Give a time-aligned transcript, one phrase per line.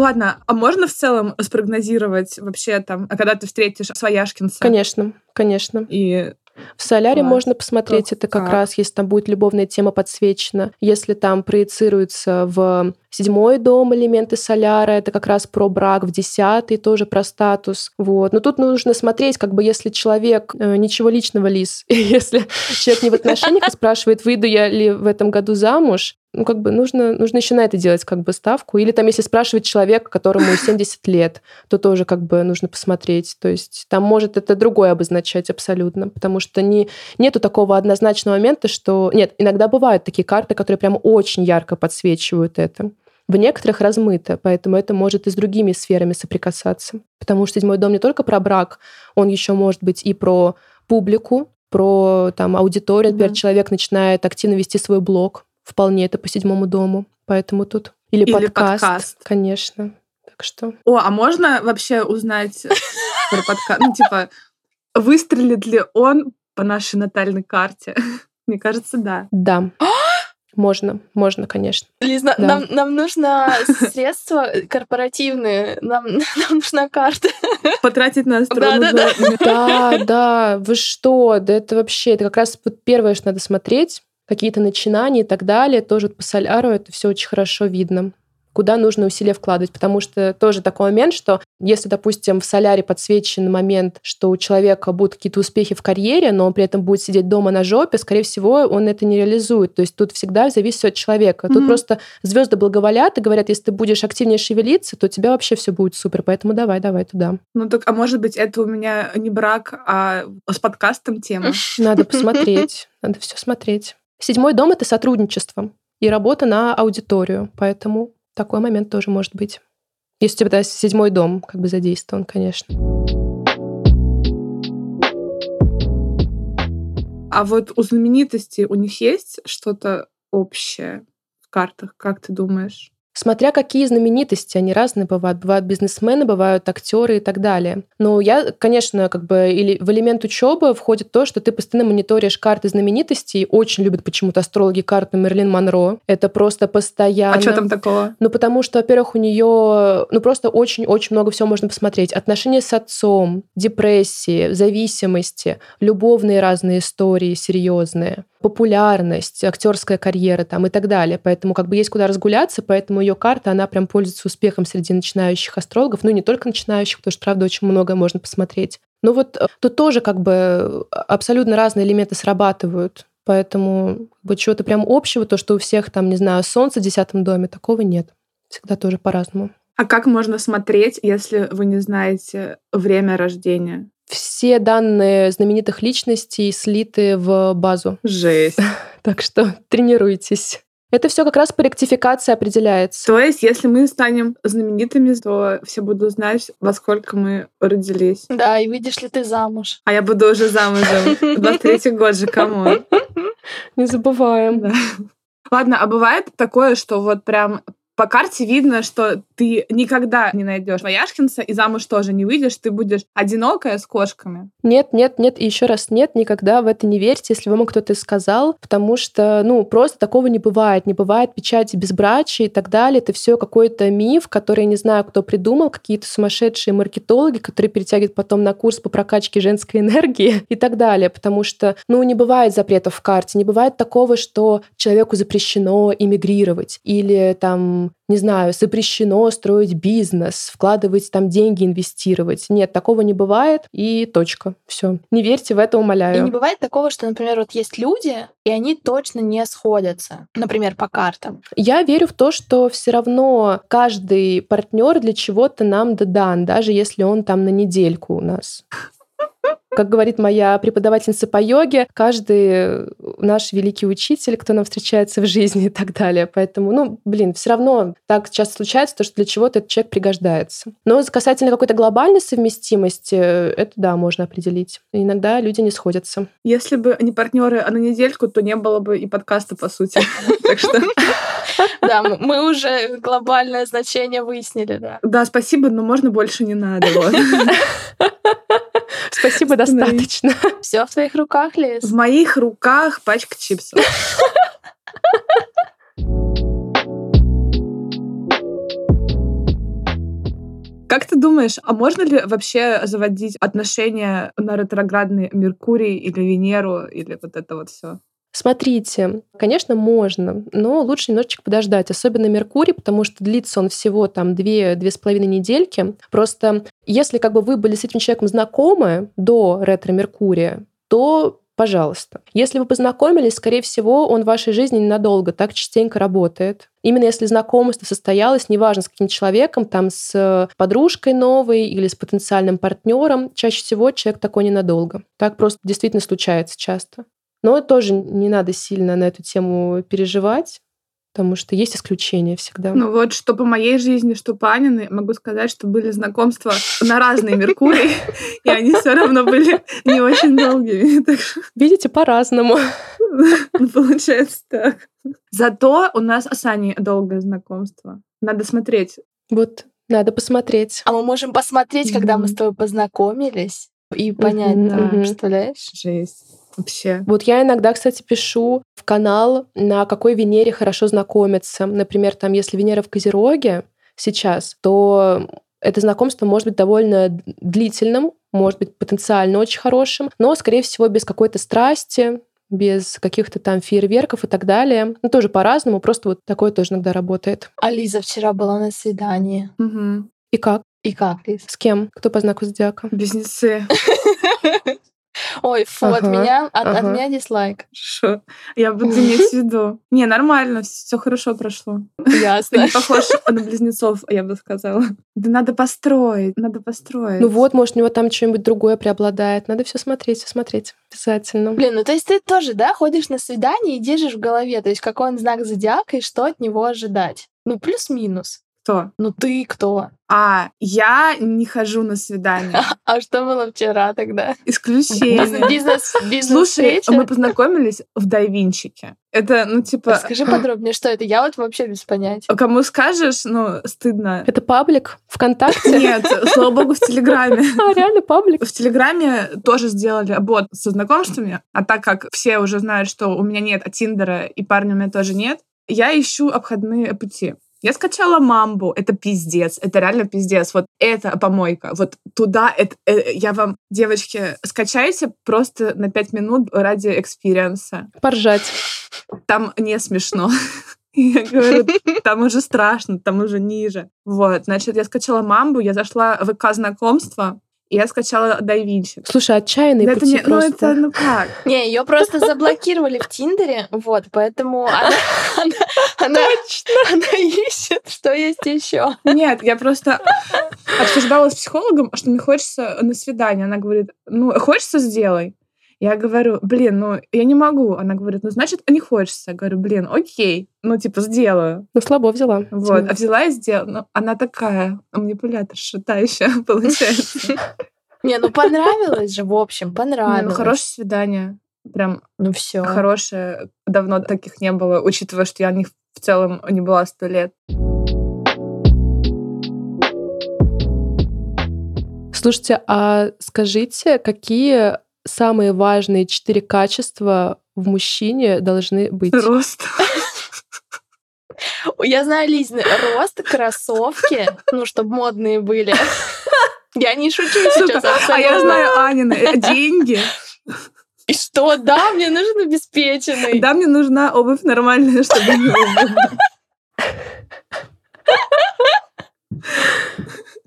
[0.00, 4.58] Ладно, а можно в целом спрогнозировать вообще там, а когда ты встретишь свояшкинца?
[4.58, 5.86] Конечно, конечно.
[5.90, 6.32] И
[6.78, 7.30] в соляре Класс.
[7.30, 8.52] можно посмотреть Как- это как, как?
[8.52, 10.72] раз, если там будет любовная тема подсвечена.
[10.80, 16.78] Если там проецируется в седьмой дом элементы соляра, это как раз про брак, в десятый
[16.78, 17.92] тоже про статус.
[17.98, 18.32] Вот.
[18.32, 23.10] Но тут нужно смотреть, как бы если человек, э, ничего личного, Лиз, если человек не
[23.10, 27.12] в отношениях и спрашивает, выйду я ли в этом году замуж, ну, как бы нужно,
[27.12, 28.78] нужно еще на это делать как бы ставку.
[28.78, 33.36] Или там, если спрашивать человека, которому 70 лет, то тоже как бы нужно посмотреть.
[33.40, 36.88] То есть там может это другое обозначать абсолютно, потому что не,
[37.18, 39.10] нету такого однозначного момента, что...
[39.12, 42.90] Нет, иногда бывают такие карты, которые прям очень ярко подсвечивают это.
[43.26, 47.00] В некоторых размыто, поэтому это может и с другими сферами соприкасаться.
[47.18, 48.80] Потому что седьмой дом не только про брак,
[49.14, 50.56] он еще может быть и про
[50.88, 53.12] публику, про там аудиторию.
[53.12, 53.34] Например, Мгм.
[53.36, 57.06] человек начинает активно вести свой блог, вполне это по седьмому дому.
[57.26, 57.92] Поэтому тут...
[58.10, 59.18] Или, Или подкаст, подкаст.
[59.22, 59.94] конечно.
[60.26, 60.74] Так что...
[60.84, 62.66] О, а можно вообще узнать
[63.30, 63.80] про подкаст?
[63.80, 64.28] Ну, типа,
[64.94, 67.94] выстрелит ли он по нашей натальной карте?
[68.48, 69.28] Мне кажется, да.
[69.30, 69.70] Да.
[70.56, 71.86] Можно, можно, конечно.
[72.00, 72.34] Лиз, Да.
[72.36, 73.54] нам, нам нужно
[73.92, 76.04] средства корпоративные, нам,
[76.36, 77.28] нам нужна карта.
[77.80, 78.92] Потратить на астрологию.
[78.92, 79.36] Да-да-да.
[79.44, 81.38] Да, да, вы что?
[81.38, 85.44] Да это вообще, это как раз вот первое, что надо смотреть, какие-то начинания и так
[85.44, 85.82] далее.
[85.82, 88.12] Тоже по соляру это все очень хорошо видно
[88.52, 93.50] куда нужно усилия вкладывать, потому что тоже такой момент, что если, допустим, в соляре подсвечен
[93.50, 97.28] момент, что у человека будут какие-то успехи в карьере, но он при этом будет сидеть
[97.28, 99.74] дома на жопе, скорее всего, он это не реализует.
[99.74, 101.48] То есть тут всегда зависит от человека.
[101.48, 101.66] Тут Мгм.
[101.68, 105.72] просто звезды благоволят и говорят, если ты будешь активнее шевелиться, то у тебя вообще все
[105.72, 106.22] будет супер.
[106.22, 107.36] Поэтому давай, давай туда.
[107.54, 111.52] Ну так, а может быть, это у меня не брак, а с подкастом тема?
[111.78, 113.96] Надо посмотреть, надо все смотреть.
[114.22, 119.62] Седьмой дом это сотрудничество и работа на аудиторию, поэтому такой момент тоже может быть.
[120.20, 122.74] Если у тебя седьмой дом как бы задействован, конечно.
[127.32, 131.06] А вот у знаменитостей у них есть что-то общее
[131.40, 132.92] в картах, как ты думаешь?
[133.12, 135.38] Смотря какие знаменитости, они разные бывают.
[135.38, 137.82] Бывают бизнесмены, бывают актеры и так далее.
[137.98, 142.38] Но я, конечно, как бы или в элемент учебы входит то, что ты постоянно мониторишь
[142.38, 143.46] карты знаменитостей.
[143.50, 145.98] Очень любят почему-то астрологи карту Мерлин Монро.
[146.06, 147.36] Это просто постоянно.
[147.36, 148.14] А что там такого?
[148.20, 152.12] Ну, потому что, во-первых, у нее, ну, просто очень-очень много всего можно посмотреть.
[152.12, 160.88] Отношения с отцом, депрессии, зависимости, любовные разные истории серьезные, популярность, актерская карьера там и так
[160.88, 161.18] далее.
[161.22, 165.56] Поэтому как бы есть куда разгуляться, поэтому ее карта, она прям пользуется успехом среди начинающих
[165.58, 166.02] астрологов.
[166.02, 168.80] Ну, не только начинающих, потому что, правда, очень много можно посмотреть.
[169.02, 173.06] Ну вот э, тут тоже как бы абсолютно разные элементы срабатывают.
[173.24, 177.22] Поэтому бы, чего-то прям общего, то, что у всех там, не знаю, солнце в десятом
[177.22, 178.08] доме, такого нет.
[178.48, 179.50] Всегда тоже по-разному.
[179.76, 183.88] А как можно смотреть, если вы не знаете время рождения?
[184.10, 187.98] Все данные знаменитых личностей слиты в базу.
[188.02, 188.58] Жесть.
[189.02, 190.60] Так что тренируйтесь.
[190.90, 193.06] Это все как раз по ректификации определяется.
[193.06, 198.26] То есть, если мы станем знаменитыми, то все будут знать, во сколько мы родились.
[198.28, 199.80] Да, и видишь ли ты замуж?
[199.86, 201.16] А я буду уже замужем.
[201.40, 202.84] 23 год же, кому?
[203.76, 204.60] Не забываем.
[204.60, 204.72] Да.
[205.50, 207.62] Ладно, а бывает такое, что вот прям
[208.00, 212.70] по карте видно, что ты никогда не найдешь Вояшкинца и замуж тоже не выйдешь, ты
[212.70, 214.48] будешь одинокая с кошками.
[214.62, 217.94] Нет, нет, нет, и еще раз нет, никогда в это не верьте, если вам кто-то
[217.94, 220.86] сказал, потому что, ну, просто такого не бывает.
[220.86, 223.00] Не бывает печати безбрачия и так далее.
[223.00, 228.42] Это все какой-то миф, который не знаю, кто придумал, какие-то сумасшедшие маркетологи, которые перетягивают потом
[228.42, 232.94] на курс по прокачке женской энергии и так далее, потому что, ну, не бывает запретов
[232.94, 239.74] в карте, не бывает такого, что человеку запрещено эмигрировать или там не знаю, запрещено строить
[239.74, 242.46] бизнес, вкладывать там деньги, инвестировать.
[242.48, 244.54] Нет, такого не бывает, и точка.
[244.66, 244.98] Все.
[245.10, 246.24] Не верьте в это, И умоляю.
[246.24, 250.88] не бывает такого, что, например, вот есть люди, и они точно не сходятся, например, по
[250.88, 251.42] картам.
[251.54, 257.02] Я верю в то, что все равно каждый партнер для чего-то нам дан, даже если
[257.02, 258.64] он там на недельку у нас.
[259.70, 262.88] Как говорит моя преподавательница по йоге, каждый
[263.18, 266.26] наш великий учитель, кто нам встречается в жизни и так далее.
[266.26, 270.72] Поэтому, ну, блин, все равно так часто случается, то, что для чего-то этот человек пригождается.
[270.84, 274.80] Но касательно какой-то глобальной совместимости, это да, можно определить.
[274.92, 276.26] Иногда люди не сходятся.
[276.44, 280.00] Если бы не партнеры, а на недельку, то не было бы и подкаста, по сути.
[280.42, 280.80] Так что,
[281.80, 284.98] Да, мы- мы уже глобальное значение выяснили, да.
[285.02, 286.88] да, спасибо, но можно больше не надо.
[289.10, 290.34] Спасибо, достаточно.
[290.62, 291.84] Все в твоих руках, Лиз.
[291.84, 293.80] В моих руках пачка чипсов.
[300.88, 307.16] Как ты думаешь, а можно ли вообще заводить отношения на ретроградный Меркурий или Венеру, или
[307.22, 308.00] вот это вот все?
[308.32, 314.34] Смотрите, конечно, можно, но лучше немножечко подождать, особенно Меркурий, потому что длится он всего там
[314.34, 315.94] две-две с половиной недельки.
[316.10, 322.22] Просто если как бы вы были с этим человеком знакомы до ретро-Меркурия, то пожалуйста.
[322.32, 326.70] Если вы познакомились, скорее всего, он в вашей жизни ненадолго, так частенько работает.
[326.82, 332.56] Именно если знакомство состоялось, неважно с каким человеком, там с подружкой новой или с потенциальным
[332.56, 335.02] партнером, чаще всего человек такой ненадолго.
[335.18, 337.04] Так просто действительно случается часто.
[337.42, 340.60] Но тоже не надо сильно на эту тему переживать,
[341.12, 342.74] потому что есть исключения всегда.
[342.74, 346.52] Ну вот, что по моей жизни, что по Аниной, могу сказать, что были знакомства
[346.82, 347.90] на разные Меркурии,
[348.44, 351.04] и они все равно были не очень долгими.
[351.56, 352.56] Видите, по-разному.
[353.74, 354.88] Получается так.
[355.30, 358.02] Зато у нас с Аней долгое знакомство.
[358.20, 358.98] Надо смотреть.
[359.30, 360.82] Вот, надо посмотреть.
[360.84, 365.70] А мы можем посмотреть, когда мы с тобой познакомились, и понять, да, представляешь?
[365.72, 366.39] Жесть.
[366.56, 367.02] Вообще.
[367.06, 371.66] Вот я иногда, кстати, пишу в канал, на какой Венере хорошо знакомиться.
[371.66, 373.64] Например, там, если Венера в Козероге
[373.96, 375.28] сейчас, то
[375.60, 381.04] это знакомство может быть довольно длительным, может быть потенциально очень хорошим, но, скорее всего, без
[381.04, 384.96] какой-то страсти, без каких-то там фейерверков и так далее.
[385.02, 387.50] Ну, тоже по-разному, просто вот такое тоже иногда работает.
[387.56, 389.50] А Лиза вчера была на свидании.
[389.58, 390.08] Угу.
[390.32, 390.62] И как?
[390.82, 391.44] И как, Лиз?
[391.46, 391.90] С кем?
[391.94, 392.88] Кто по знаку зодиака?
[392.90, 393.66] Близнецы.
[395.42, 396.78] Ой, фу, ага, от меня от, ага.
[396.78, 397.66] от меня дизлайк.
[397.66, 398.22] Хорошо.
[398.56, 399.80] Я буду иметь в виду.
[399.90, 401.80] Не, нормально, все хорошо прошло.
[402.06, 402.58] Ясно.
[402.58, 404.82] Ты не похож на близнецов, я бы сказала.
[405.14, 407.20] Да надо построить, надо построить.
[407.20, 409.48] Ну вот, может, у него там что-нибудь другое преобладает.
[409.48, 410.74] Надо все смотреть, все смотреть.
[410.90, 411.52] Обязательно.
[411.52, 414.68] Блин, ну то есть ты тоже, да, ходишь на свидание и держишь в голове, то
[414.68, 417.28] есть какой он знак зодиака и что от него ожидать.
[417.44, 418.42] Ну, плюс-минус.
[418.62, 418.90] Кто?
[418.98, 419.90] Ну ты кто?
[420.12, 422.60] А, я не хожу на свидание.
[422.84, 424.34] А что было вчера тогда?
[424.44, 425.48] Исключение.
[425.48, 428.96] Бизнес, бизнес Слушай, мы познакомились в Дайвинчике.
[429.12, 429.94] Это, ну, типа...
[429.94, 431.04] Скажи подробнее, что это?
[431.04, 432.34] Я вот вообще без понятия.
[432.34, 434.24] Кому скажешь, ну, стыдно.
[434.26, 434.98] Это паблик?
[435.06, 435.78] ВКонтакте?
[435.78, 437.44] Нет, слава богу, в Телеграме.
[437.60, 438.44] А, реально паблик?
[438.44, 443.22] В Телеграме тоже сделали бот со знакомствами, а так как все уже знают, что у
[443.22, 447.36] меня нет Тиндера и парня у меня тоже нет, я ищу обходные пути.
[447.62, 450.54] Я скачала мамбу, это пиздец, это реально пиздец.
[450.54, 456.48] Вот это помойка, вот туда, это, э, я вам, девочки, скачайте просто на пять минут
[456.52, 457.88] ради экспириенса.
[458.00, 458.42] Поржать.
[459.26, 460.30] Там не смешно.
[460.92, 461.66] Я говорю,
[462.02, 463.90] там уже страшно, там уже ниже.
[464.04, 467.40] Вот, значит, я скачала мамбу, я зашла в ВК знакомства,
[467.70, 469.00] и я скачала Дайвинчи.
[469.06, 470.66] Слушай, отчаянные да пути это не, просто.
[470.66, 471.28] Ну это, ну как?
[471.44, 474.90] Не, ее просто заблокировали в Тиндере, вот, поэтому она,
[475.98, 476.20] она,
[476.90, 477.06] она,
[478.00, 478.96] что есть еще.
[479.04, 480.00] Нет, я просто
[480.80, 483.44] обсуждала с психологом, что мне хочется на свидание.
[483.44, 485.36] Она говорит, ну, хочется, сделай.
[485.80, 487.74] Я говорю, блин, ну, я не могу.
[487.74, 489.32] Она говорит, ну, значит, не хочется.
[489.32, 491.66] Я говорю, блин, окей, ну, типа, сделаю.
[491.74, 492.44] Ну, слабо взяла.
[492.50, 493.70] Вот, а взяла и сделала.
[493.70, 497.34] Ну, она такая манипулятор шатающая, получается.
[498.02, 500.24] Не, ну, понравилось же, в общем, понравилось.
[500.24, 501.38] ну, хорошее свидание.
[501.70, 502.62] Прям ну, все.
[502.62, 503.50] хорошее.
[503.66, 507.32] Давно таких не было, учитывая, что я в них в целом не была сто лет.
[512.20, 519.14] Слушайте, а скажите, какие самые важные четыре качества в мужчине должны быть?
[519.14, 519.62] Рост.
[521.82, 522.52] Я знаю, Лиз,
[522.94, 525.74] рост, кроссовки, ну, чтобы модные были.
[526.74, 527.82] Я не шучу сейчас.
[528.10, 529.14] А я знаю Анины.
[529.14, 529.98] Э, деньги.
[531.06, 531.56] И что?
[531.56, 533.40] Да, мне нужен обеспеченный.
[533.40, 535.50] Да, мне нужна обувь нормальная, чтобы не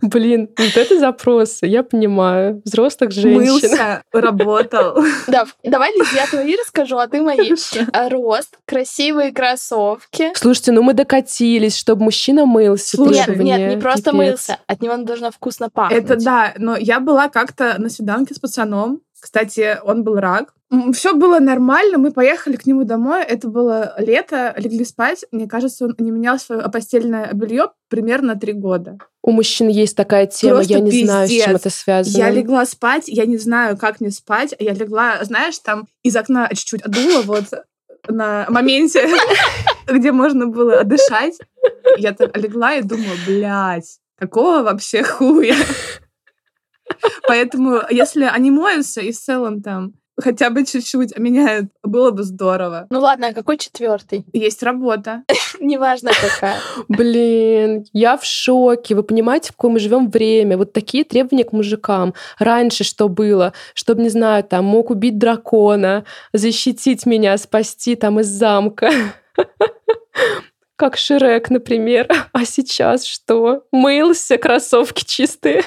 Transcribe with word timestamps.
Блин, 0.04 0.50
вот 0.58 0.76
это 0.76 1.00
запросы, 1.00 1.66
я 1.66 1.82
понимаю. 1.82 2.62
Взрослых 2.66 3.12
женщин. 3.12 3.54
Мылся, 3.54 4.04
работал. 4.12 5.02
Да, 5.28 5.46
давай, 5.64 5.92
я 6.14 6.28
твои 6.28 6.56
расскажу, 6.60 6.98
а 6.98 7.08
ты 7.08 7.22
мои. 7.22 7.54
А, 7.94 8.10
рост, 8.10 8.58
красивые 8.66 9.32
кроссовки. 9.32 10.32
Слушайте, 10.36 10.74
ну 10.74 10.82
мы 10.82 10.94
докатились, 10.94 11.78
чтобы 11.78 12.04
мужчина 12.04 12.46
мылся. 12.46 13.02
Нет, 13.02 13.28
нет, 13.38 13.76
не 13.76 13.82
просто 13.82 14.14
мылся. 14.14 14.58
От 14.68 14.82
него 14.82 14.98
должно 14.98 15.32
вкусно 15.32 15.70
пахнуть. 15.70 16.04
Это 16.04 16.18
да, 16.18 16.54
но 16.58 16.76
я 16.76 17.00
была 17.00 17.30
как-то 17.30 17.76
на 17.78 17.90
свиданке 17.90 18.34
с 18.34 18.40
пацаном. 18.40 19.00
Кстати, 19.20 19.80
он 19.86 20.04
был 20.04 20.20
рак. 20.20 20.54
Все 20.92 21.14
было 21.14 21.40
нормально, 21.40 22.00
мы 22.00 22.12
поехали 22.12 22.56
к 22.56 22.66
нему 22.66 22.84
домой. 22.84 23.24
Это 23.24 23.48
было 23.48 23.94
лето, 24.00 24.56
легли 24.58 24.84
спать. 24.86 25.24
Мне 25.32 25.48
кажется, 25.48 25.86
он 25.86 25.96
не 26.00 26.10
менял 26.10 26.40
свое 26.40 26.64
постельное 26.70 27.32
белье 27.34 27.72
примерно 27.90 28.36
три 28.36 28.54
года. 28.54 28.98
У 29.22 29.32
мужчин 29.32 29.68
есть 29.68 29.96
такая 29.96 30.26
тема, 30.26 30.56
Просто 30.56 30.74
я 30.74 30.80
не 30.80 30.90
пиздец. 30.90 31.10
знаю, 31.10 31.28
с 31.28 31.32
чем 31.32 31.56
это 31.56 31.70
связано. 31.70 32.18
Я 32.18 32.30
легла 32.32 32.66
спать, 32.66 33.04
я 33.08 33.26
не 33.26 33.38
знаю, 33.38 33.78
как 33.78 34.02
мне 34.02 34.10
спать. 34.10 34.56
Я 34.58 34.74
легла, 34.74 35.24
знаешь, 35.24 35.60
там 35.60 35.88
из 36.02 36.16
окна 36.16 36.50
чуть-чуть 36.50 36.82
отдуло 36.82 37.22
вот 37.22 37.46
на 38.08 38.48
моменте, 38.50 39.08
где 39.88 40.12
можно 40.12 40.48
было 40.48 40.84
дышать. 40.84 41.38
Я 41.98 42.14
так 42.14 42.36
легла 42.36 42.76
и 42.76 42.82
думаю, 42.82 43.16
блядь, 43.28 44.00
какого 44.18 44.64
вообще 44.64 45.04
хуя? 45.04 45.56
Поэтому, 47.28 47.82
если 47.90 48.24
они 48.26 48.50
моются 48.50 49.02
и 49.02 49.12
в 49.12 49.20
целом 49.20 49.62
там 49.62 49.94
хотя 50.20 50.50
бы 50.50 50.66
чуть-чуть 50.66 51.18
меняют, 51.18 51.70
было 51.84 52.12
бы 52.12 52.24
здорово. 52.24 52.88
Ну 52.90 53.00
ладно, 53.00 53.28
а 53.28 53.34
какой 53.34 53.58
четвертый? 53.58 54.26
Есть 54.34 54.64
работа. 54.64 55.24
Неважно 55.60 56.12
какая. 56.20 56.58
Блин, 56.88 57.86
я 57.94 58.18
в 58.18 58.26
шоке. 58.26 58.96
Вы 58.96 59.04
понимаете, 59.04 59.50
в 59.50 59.56
какое 59.56 59.72
мы 59.72 59.80
живем 59.80 60.10
время? 60.10 60.58
Вот 60.58 60.74
такие 60.74 61.04
требования 61.04 61.44
к 61.44 61.54
мужикам. 61.54 62.14
Раньше 62.40 62.84
что 62.84 63.10
было? 63.10 63.54
Чтобы, 63.74 64.04
не 64.04 64.10
знаю, 64.10 64.44
там, 64.44 64.66
мог 64.66 64.90
убить 64.90 65.18
дракона, 65.18 66.06
защитить 66.32 67.06
меня, 67.06 67.38
спасти 67.38 67.96
там 67.96 68.20
из 68.20 68.28
замка. 68.28 68.90
Как 70.76 70.98
Шрек, 70.98 71.50
например. 71.50 72.08
А 72.32 72.46
сейчас 72.46 73.06
что? 73.06 73.64
Мылся, 73.72 74.38
кроссовки 74.38 75.04
чистые. 75.06 75.64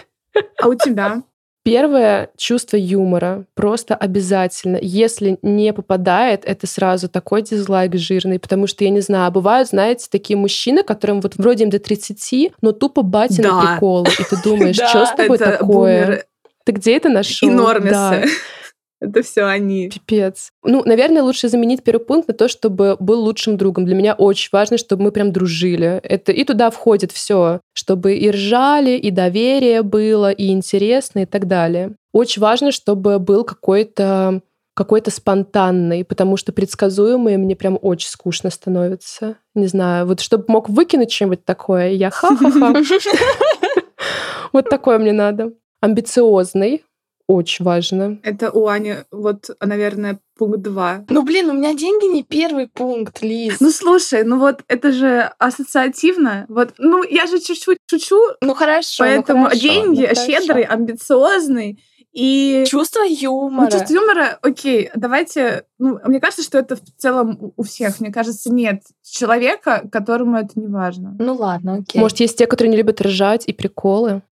А 0.61 0.69
у 0.69 0.75
тебя? 0.75 1.23
Первое 1.67 2.31
чувство 2.37 2.77
юмора 2.77 3.45
просто 3.55 3.97
обязательно. 3.97 4.79
Если 4.81 5.37
не 5.43 5.73
попадает, 5.73 6.45
это 6.45 6.65
сразу 6.69 7.09
такой 7.09 7.43
дизлайк 7.43 7.97
жирный, 7.97 8.39
потому 8.39 8.69
что, 8.69 8.85
я 8.85 8.91
не 8.91 9.01
знаю, 9.01 9.33
бывают, 9.33 9.71
знаете, 9.71 10.07
такие 10.09 10.37
мужчины, 10.37 10.85
которым 10.85 11.21
вот 11.21 11.35
вроде 11.39 11.65
им 11.65 11.71
до 11.71 11.81
30, 11.81 12.53
но 12.63 12.71
тупо 12.71 13.03
батины 13.03 13.49
Да. 13.49 13.61
приколы. 13.61 14.07
И 14.17 14.23
ты 14.23 14.41
думаешь, 14.45 14.77
что 14.89 15.07
с 15.07 15.11
тобой 15.11 15.39
такое? 15.39 16.25
Ты 16.63 16.71
где 16.71 16.97
это 16.97 17.09
нашел? 17.09 17.49
И 17.49 17.51
нормисы. 17.51 18.29
Это 19.09 19.23
все 19.23 19.45
они. 19.45 19.89
пипец. 19.89 20.51
Ну, 20.65 20.83
наверное, 20.85 21.23
лучше 21.23 21.49
заменить 21.49 21.83
первый 21.83 22.05
пункт 22.05 22.29
на 22.29 22.35
то, 22.35 22.49
чтобы 22.49 22.97
был 22.99 23.23
лучшим 23.23 23.57
другом. 23.57 23.85
Для 23.85 23.95
меня 23.95 24.15
очень 24.15 24.49
важно, 24.53 24.79
чтобы 24.79 25.05
мы 25.05 25.13
прям 25.13 25.33
дружили. 25.33 26.01
Это 26.03 26.33
и 26.33 26.45
туда 26.45 26.71
входит 26.71 27.13
все, 27.13 27.61
чтобы 27.73 28.15
и 28.15 28.31
ржали, 28.31 28.97
и 28.97 29.11
доверие 29.11 29.83
было, 29.83 30.31
и 30.31 30.49
интересно, 30.49 31.21
и 31.21 31.27
так 31.27 31.47
далее. 31.47 31.95
Очень 32.13 32.43
важно, 32.43 32.73
чтобы 32.73 33.19
был 33.19 33.45
какой-то 33.45 34.41
какой-то 34.75 35.11
спонтанный, 35.11 36.05
потому 36.05 36.37
что 36.37 36.53
предсказуемый 36.53 37.39
мне 37.39 37.57
прям 37.57 37.79
очень 37.81 38.11
скучно 38.11 38.51
становится. 38.51 39.37
Не 39.55 39.69
знаю, 39.69 40.07
вот 40.07 40.21
чтобы 40.21 40.45
мог 40.49 40.69
выкинуть 40.69 41.11
что-нибудь 41.11 41.47
такое, 41.47 41.93
я 41.93 42.11
ха-ха-ха. 42.11 42.75
Вот 44.53 44.69
такое 44.71 44.99
мне 44.99 45.13
надо. 45.13 45.53
Амбициозный, 45.81 46.85
очень 47.29 47.65
важно. 47.65 48.19
Это 48.23 48.51
у 48.51 48.67
Ани, 48.69 48.95
вот, 49.11 49.51
наверное, 49.61 50.19
пункт 50.39 50.61
два. 50.61 51.05
Ну, 51.09 51.23
блин, 51.23 51.51
у 51.51 51.55
меня 51.55 51.75
деньги 51.75 52.07
не 52.07 52.23
первый 52.23 52.69
пункт, 52.69 53.23
Лиз. 53.23 53.57
Ну, 53.61 53.71
слушай, 53.71 54.23
ну 54.25 54.39
вот 54.39 54.61
это 54.69 54.93
же 54.93 55.33
ассоциативно. 55.39 56.47
Вот, 56.49 56.75
ну, 56.79 57.03
я 57.03 57.27
же 57.27 57.41
чуть-чуть 57.41 57.79
шучу, 57.91 58.19
Ну, 58.41 58.55
хорошо. 58.55 59.05
ну, 59.05 59.11
поэтому 59.11 59.45
хорошо, 59.45 59.61
деньги, 59.61 60.01
ну, 60.03 60.07
хорошо. 60.07 60.27
щедрый, 60.27 60.63
амбициозный. 60.63 61.83
И 62.13 62.65
Чувство 62.67 63.03
юмора. 63.07 63.65
ну, 63.67 63.71
чувство 63.71 63.93
юмора, 63.93 64.39
окей, 64.41 64.89
давайте... 64.95 65.65
Ну, 65.79 65.99
мне 66.07 66.19
кажется, 66.19 66.43
что 66.43 66.57
это 66.57 66.77
в 66.77 66.81
целом 66.97 67.37
у- 67.39 67.53
у 67.59 67.63
всех. 67.63 68.01
Мне 68.01 68.11
кажется, 68.11 68.51
нет 68.51 68.85
человека, 69.03 69.87
которому 69.93 70.39
это 70.39 70.59
не 70.59 70.67
важно. 70.67 71.15
Ну 71.19 71.35
ладно, 71.35 71.75
окей. 71.81 72.01
Может, 72.01 72.21
есть 72.21 72.39
те, 72.39 72.47
которые 72.47 72.71
не 72.71 72.79
любят 72.79 73.03
ржать 73.03 73.45
и 73.47 73.53
приколы? 73.53 74.23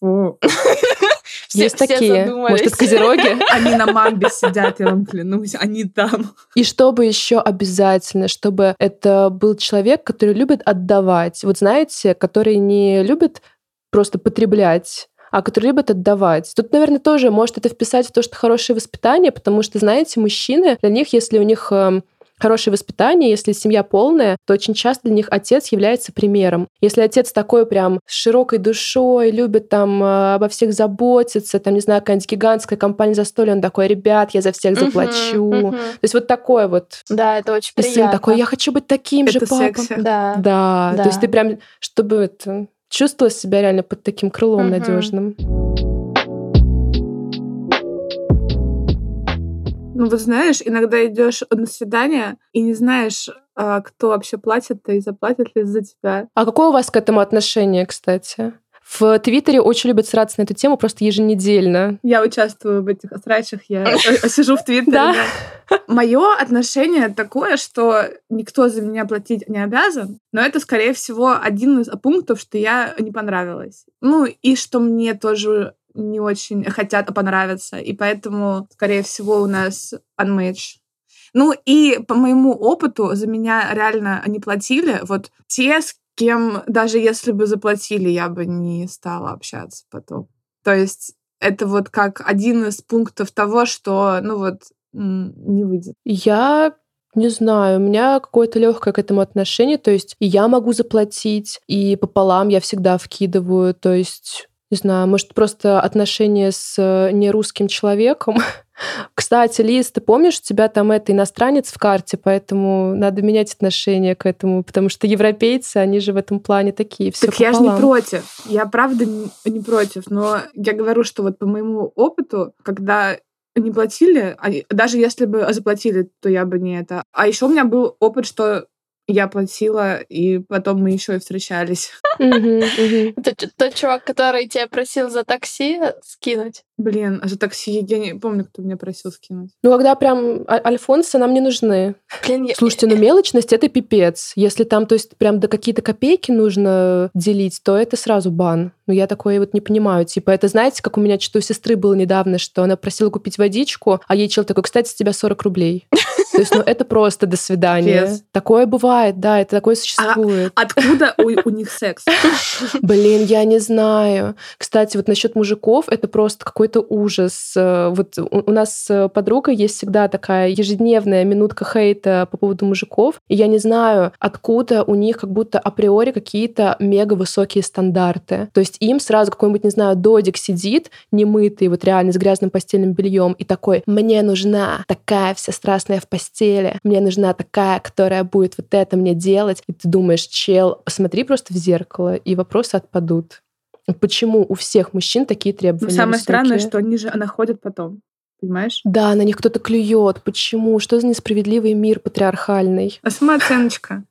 Фу. 0.00 0.38
Все- 1.48 1.62
есть 1.62 1.76
все 1.76 1.86
такие. 1.86 2.26
задумались. 2.26 2.50
Может, 2.50 2.66
это 2.66 2.76
козероги? 2.76 3.36
Они 3.50 3.74
на 3.74 3.86
мамбе 3.86 4.28
сидят, 4.30 4.80
я 4.80 4.86
вам 4.86 5.06
клянусь, 5.06 5.54
они 5.58 5.84
там. 5.84 6.34
И 6.54 6.62
чтобы 6.62 7.06
еще 7.06 7.40
обязательно, 7.40 8.28
чтобы 8.28 8.74
это 8.78 9.30
был 9.30 9.56
человек, 9.56 10.04
который 10.04 10.34
любит 10.34 10.60
отдавать. 10.64 11.42
Вот 11.44 11.58
знаете, 11.58 12.14
который 12.14 12.56
не 12.56 13.02
любит 13.02 13.40
просто 13.90 14.18
потреблять, 14.18 15.08
а 15.30 15.42
который 15.42 15.66
любит 15.66 15.90
отдавать. 15.90 16.52
Тут, 16.54 16.72
наверное, 16.72 16.98
тоже 16.98 17.30
может 17.30 17.58
это 17.58 17.68
вписать 17.68 18.06
в 18.06 18.12
то, 18.12 18.22
что 18.22 18.36
хорошее 18.36 18.76
воспитание, 18.76 19.32
потому 19.32 19.62
что, 19.62 19.78
знаете, 19.78 20.20
мужчины, 20.20 20.78
для 20.80 20.90
них, 20.90 21.12
если 21.12 21.38
у 21.38 21.42
них 21.42 21.68
эм, 21.70 22.04
хорошее 22.38 22.72
воспитание, 22.72 23.30
если 23.30 23.52
семья 23.52 23.82
полная, 23.82 24.36
то 24.46 24.54
очень 24.54 24.74
часто 24.74 25.02
для 25.04 25.14
них 25.14 25.28
отец 25.30 25.68
является 25.68 26.12
примером. 26.12 26.68
Если 26.80 27.00
отец 27.00 27.32
такой 27.32 27.66
прям 27.66 28.00
с 28.06 28.12
широкой 28.14 28.58
душой, 28.58 29.30
любит 29.30 29.68
там 29.68 30.02
э, 30.02 30.34
обо 30.34 30.48
всех 30.48 30.72
заботиться, 30.72 31.58
там, 31.58 31.74
не 31.74 31.80
знаю, 31.80 32.00
какая-нибудь 32.00 32.30
гигантская 32.30 32.78
компания 32.78 33.14
застолья, 33.14 33.52
он 33.52 33.60
такой, 33.60 33.86
ребят, 33.88 34.30
я 34.32 34.40
за 34.42 34.52
всех 34.52 34.78
заплачу. 34.78 35.44
мгм. 35.44 35.72
То 35.72 35.78
есть 36.02 36.14
вот 36.14 36.26
такое 36.26 36.68
вот. 36.68 37.02
Да, 37.10 37.38
это 37.38 37.52
очень 37.54 37.72
И 37.76 37.80
приятно. 37.80 38.02
сын 38.02 38.10
такой, 38.12 38.36
я 38.38 38.44
хочу 38.44 38.72
быть 38.72 38.86
таким 38.86 39.28
же 39.28 39.38
Это 39.38 39.46
папой. 39.46 39.66
секси. 39.66 39.94
Да. 39.98 40.34
Да, 40.38 40.92
Да. 40.96 41.02
то 41.04 41.08
есть 41.08 41.20
ты 41.20 41.28
прям, 41.28 41.58
чтобы 41.80 42.16
это, 42.16 42.66
чувствовала 42.90 43.30
себя 43.30 43.60
реально 43.62 43.82
под 43.82 44.02
таким 44.02 44.30
крылом 44.30 44.62
Мгм. 44.68 44.70
надежным. 44.70 45.67
Ну, 49.98 50.08
вот 50.08 50.20
знаешь, 50.20 50.62
иногда 50.64 51.04
идешь 51.04 51.42
на 51.50 51.66
свидание 51.66 52.36
и 52.52 52.60
не 52.60 52.72
знаешь, 52.72 53.28
а, 53.56 53.80
кто 53.80 54.10
вообще 54.10 54.38
платит 54.38 54.88
и 54.88 55.00
заплатит 55.00 55.48
ли 55.56 55.64
за 55.64 55.80
тебя. 55.82 56.28
А 56.34 56.44
какое 56.44 56.68
у 56.68 56.72
вас 56.72 56.88
к 56.88 56.96
этому 56.96 57.18
отношение, 57.18 57.84
кстати? 57.84 58.52
В 58.88 59.18
Твиттере 59.18 59.60
очень 59.60 59.88
любят 59.88 60.06
сраться 60.06 60.36
на 60.38 60.44
эту 60.44 60.54
тему 60.54 60.76
просто 60.76 61.04
еженедельно. 61.04 61.98
Я 62.04 62.22
участвую 62.22 62.84
в 62.84 62.86
этих 62.86 63.10
срачах, 63.22 63.62
я 63.68 63.98
сижу 64.28 64.56
в 64.56 64.64
Твиттере. 64.64 64.92
Да? 64.92 65.14
Мое 65.88 66.32
отношение 66.40 67.08
такое, 67.08 67.56
что 67.56 68.04
никто 68.30 68.68
за 68.68 68.82
меня 68.82 69.04
платить 69.04 69.48
не 69.48 69.62
обязан, 69.62 70.20
но 70.32 70.40
это, 70.40 70.60
скорее 70.60 70.94
всего, 70.94 71.36
один 71.38 71.80
из 71.80 71.88
пунктов, 72.00 72.40
что 72.40 72.56
я 72.56 72.94
не 73.00 73.10
понравилась. 73.10 73.84
Ну, 74.00 74.24
и 74.26 74.54
что 74.54 74.78
мне 74.78 75.14
тоже 75.14 75.74
не 75.98 76.20
очень 76.20 76.64
хотят 76.64 77.12
понравиться, 77.14 77.78
и 77.78 77.92
поэтому, 77.92 78.68
скорее 78.72 79.02
всего, 79.02 79.40
у 79.40 79.46
нас 79.46 79.94
unmatch. 80.20 80.76
Ну 81.34 81.52
и 81.66 81.98
по 82.06 82.14
моему 82.14 82.52
опыту 82.52 83.14
за 83.14 83.26
меня 83.26 83.72
реально 83.72 84.22
не 84.26 84.40
платили. 84.40 85.00
Вот 85.02 85.30
те, 85.46 85.80
с 85.80 85.94
кем 86.14 86.62
даже 86.66 86.98
если 86.98 87.32
бы 87.32 87.46
заплатили, 87.46 88.08
я 88.08 88.28
бы 88.28 88.46
не 88.46 88.88
стала 88.88 89.30
общаться 89.30 89.84
потом. 89.90 90.28
То 90.64 90.74
есть 90.74 91.14
это 91.40 91.66
вот 91.66 91.90
как 91.90 92.22
один 92.26 92.64
из 92.66 92.80
пунктов 92.80 93.30
того, 93.30 93.66
что, 93.66 94.18
ну 94.22 94.38
вот, 94.38 94.62
не 94.92 95.64
выйдет. 95.64 95.94
Я 96.04 96.74
не 97.14 97.28
знаю, 97.28 97.78
у 97.78 97.82
меня 97.82 98.20
какое-то 98.20 98.58
легкое 98.58 98.92
к 98.92 98.98
этому 98.98 99.20
отношение, 99.20 99.78
то 99.78 99.90
есть 99.90 100.14
я 100.20 100.48
могу 100.48 100.72
заплатить, 100.72 101.60
и 101.66 101.96
пополам 101.96 102.48
я 102.48 102.60
всегда 102.60 102.98
вкидываю, 102.98 103.74
то 103.74 103.92
есть 103.92 104.48
не 104.70 104.76
знаю, 104.76 105.08
может, 105.08 105.34
просто 105.34 105.80
отношения 105.80 106.52
с 106.52 106.74
э, 106.78 107.10
нерусским 107.12 107.68
человеком. 107.68 108.36
Кстати, 109.14 109.62
Лиз, 109.62 109.90
ты 109.90 110.00
помнишь, 110.00 110.38
у 110.38 110.42
тебя 110.42 110.68
там 110.68 110.92
это 110.92 111.12
иностранец 111.12 111.72
в 111.72 111.78
карте, 111.78 112.16
поэтому 112.16 112.94
надо 112.94 113.22
менять 113.22 113.52
отношение 113.54 114.14
к 114.14 114.26
этому, 114.26 114.62
потому 114.62 114.88
что 114.88 115.06
европейцы, 115.06 115.78
они 115.78 116.00
же 116.00 116.12
в 116.12 116.16
этом 116.16 116.38
плане 116.38 116.72
такие, 116.72 117.10
все 117.10 117.26
так 117.26 117.40
я 117.40 117.52
же 117.52 117.60
не 117.60 117.70
против. 117.70 118.24
Я 118.46 118.66
правда 118.66 119.04
не, 119.06 119.60
против. 119.60 120.10
Но 120.10 120.38
я 120.54 120.74
говорю, 120.74 121.02
что 121.02 121.22
вот 121.22 121.38
по 121.38 121.46
моему 121.46 121.92
опыту, 121.96 122.52
когда 122.62 123.16
не 123.56 123.72
платили, 123.72 124.36
даже 124.70 124.98
если 124.98 125.24
бы 125.24 125.46
заплатили, 125.52 126.10
то 126.20 126.28
я 126.28 126.44
бы 126.44 126.58
не 126.58 126.78
это. 126.78 127.02
А 127.12 127.26
еще 127.26 127.46
у 127.46 127.48
меня 127.48 127.64
был 127.64 127.96
опыт, 127.98 128.26
что 128.26 128.66
я 129.08 129.26
платила, 129.26 129.98
и 130.00 130.38
потом 130.38 130.82
мы 130.82 130.90
еще 130.90 131.16
и 131.16 131.18
встречались. 131.18 131.90
Тот 133.56 133.74
чувак, 133.74 134.04
который 134.04 134.46
тебя 134.48 134.66
просил 134.66 135.10
за 135.10 135.24
такси 135.24 135.80
скинуть. 136.02 136.64
Блин, 136.76 137.20
а 137.22 137.28
за 137.28 137.36
такси 137.36 137.84
я 137.88 137.98
не 137.98 138.14
помню, 138.14 138.44
кто 138.44 138.62
меня 138.62 138.76
просил 138.76 139.10
скинуть. 139.10 139.50
Ну, 139.62 139.70
когда 139.72 139.94
прям 139.96 140.44
а- 140.46 140.60
альфонсы 140.64 141.18
нам 141.18 141.34
не 141.34 141.40
нужны. 141.40 141.96
Блин, 142.24 142.44
я- 142.44 142.54
Слушайте, 142.54 142.86
ну 142.86 142.96
мелочность 143.00 143.52
это 143.52 143.68
пипец. 143.68 144.32
Если 144.36 144.64
там, 144.64 144.86
то 144.86 144.94
есть, 144.94 145.16
прям 145.16 145.40
до 145.40 145.48
какие-то 145.48 145.82
копейки 145.82 146.30
нужно 146.30 147.10
делить, 147.14 147.60
то 147.64 147.76
это 147.76 147.96
сразу 147.96 148.30
бан. 148.30 148.72
Ну, 148.86 148.94
я 148.94 149.06
такое 149.06 149.38
вот 149.40 149.54
не 149.54 149.60
понимаю. 149.60 150.04
Типа, 150.04 150.30
это 150.30 150.48
знаете, 150.48 150.82
как 150.82 150.96
у 150.96 151.00
меня 151.00 151.18
что-то 151.18 151.38
у 151.40 151.42
сестры 151.42 151.76
было 151.76 151.94
недавно, 151.94 152.38
что 152.38 152.62
она 152.62 152.76
просила 152.76 153.10
купить 153.10 153.38
водичку, 153.38 154.00
а 154.06 154.14
ей 154.14 154.28
чел 154.28 154.44
такой, 154.44 154.62
кстати, 154.62 154.88
с 154.88 154.94
тебя 154.94 155.12
40 155.12 155.42
рублей. 155.42 155.86
То 156.32 156.38
есть, 156.38 156.54
ну, 156.54 156.60
это 156.60 156.84
просто 156.84 157.26
до 157.26 157.36
свидания. 157.36 158.18
Такое 158.30 158.66
бывает, 158.66 159.18
да, 159.18 159.40
это 159.40 159.56
такое 159.56 159.74
существует. 159.74 160.52
Откуда 160.54 161.14
у 161.18 161.50
них 161.50 161.70
секс? 161.70 162.04
Блин, 162.82 163.24
я 163.24 163.44
не 163.44 163.58
знаю. 163.58 164.34
Кстати, 164.56 164.96
вот 164.96 165.08
насчет 165.08 165.34
мужиков, 165.34 165.88
это 165.88 166.08
просто 166.08 166.44
какой-то 166.44 166.80
ужас. 166.80 167.54
Э, 167.56 167.88
Вот 167.88 168.18
у 168.18 168.50
нас 168.50 168.74
с 168.74 169.08
подругой 169.08 169.56
есть 169.56 169.76
всегда 169.76 170.08
такая 170.08 170.48
ежедневная 170.48 171.24
минутка 171.24 171.64
хейта 171.64 172.28
по 172.30 172.36
поводу 172.36 172.66
мужиков. 172.66 173.20
И 173.28 173.34
я 173.34 173.46
не 173.46 173.58
знаю, 173.58 174.12
откуда 174.18 174.82
у 174.84 174.94
них 174.94 175.18
как 175.18 175.30
будто 175.30 175.58
априори 175.58 176.12
какие-то 176.12 176.76
мега 176.78 177.14
высокие 177.14 177.62
стандарты. 177.62 178.48
То 178.52 178.60
есть 178.60 178.76
им 178.80 179.00
сразу 179.00 179.30
какой-нибудь, 179.30 179.64
не 179.64 179.70
знаю, 179.70 179.96
додик 179.96 180.36
сидит, 180.36 180.90
немытый, 181.12 181.68
вот 181.68 181.84
реально 181.84 182.12
с 182.12 182.16
грязным 182.16 182.50
постельным 182.50 182.92
бельем, 182.92 183.32
и 183.32 183.44
такой, 183.44 183.82
мне 183.86 184.22
нужна 184.22 184.84
такая 184.86 185.34
вся 185.34 185.52
страстная 185.52 186.00
в 186.00 186.08
постели, 186.08 186.78
мне 186.82 187.00
нужна 187.00 187.32
такая, 187.34 187.80
которая 187.80 188.24
будет 188.24 188.54
вот 188.58 188.66
это 188.72 188.96
мне 188.96 189.14
делать. 189.14 189.62
И 189.68 189.72
ты 189.72 189.88
думаешь, 189.88 190.22
чел, 190.22 190.80
посмотри 190.84 191.24
просто 191.24 191.52
в 191.52 191.56
зеркало, 191.56 191.97
и 191.98 192.34
вопросы 192.34 192.76
отпадут. 192.76 193.42
Почему 194.00 194.44
у 194.48 194.54
всех 194.54 194.92
мужчин 194.92 195.24
такие 195.26 195.54
Но 195.54 195.58
требования 195.58 195.90
самое 195.90 196.18
высокие? 196.18 196.22
странное, 196.22 196.58
что 196.58 196.78
они 196.78 196.96
же 196.98 197.10
находят 197.14 197.60
потом. 197.60 198.02
Понимаешь? 198.40 198.80
Да, 198.84 199.14
на 199.14 199.22
них 199.22 199.36
кто-то 199.36 199.58
клюет. 199.58 200.22
Почему? 200.22 200.78
Что 200.78 201.00
за 201.00 201.06
несправедливый 201.06 201.74
мир 201.74 201.98
патриархальный? 201.98 203.00
А 203.02 203.10
самооценочка. 203.10 204.04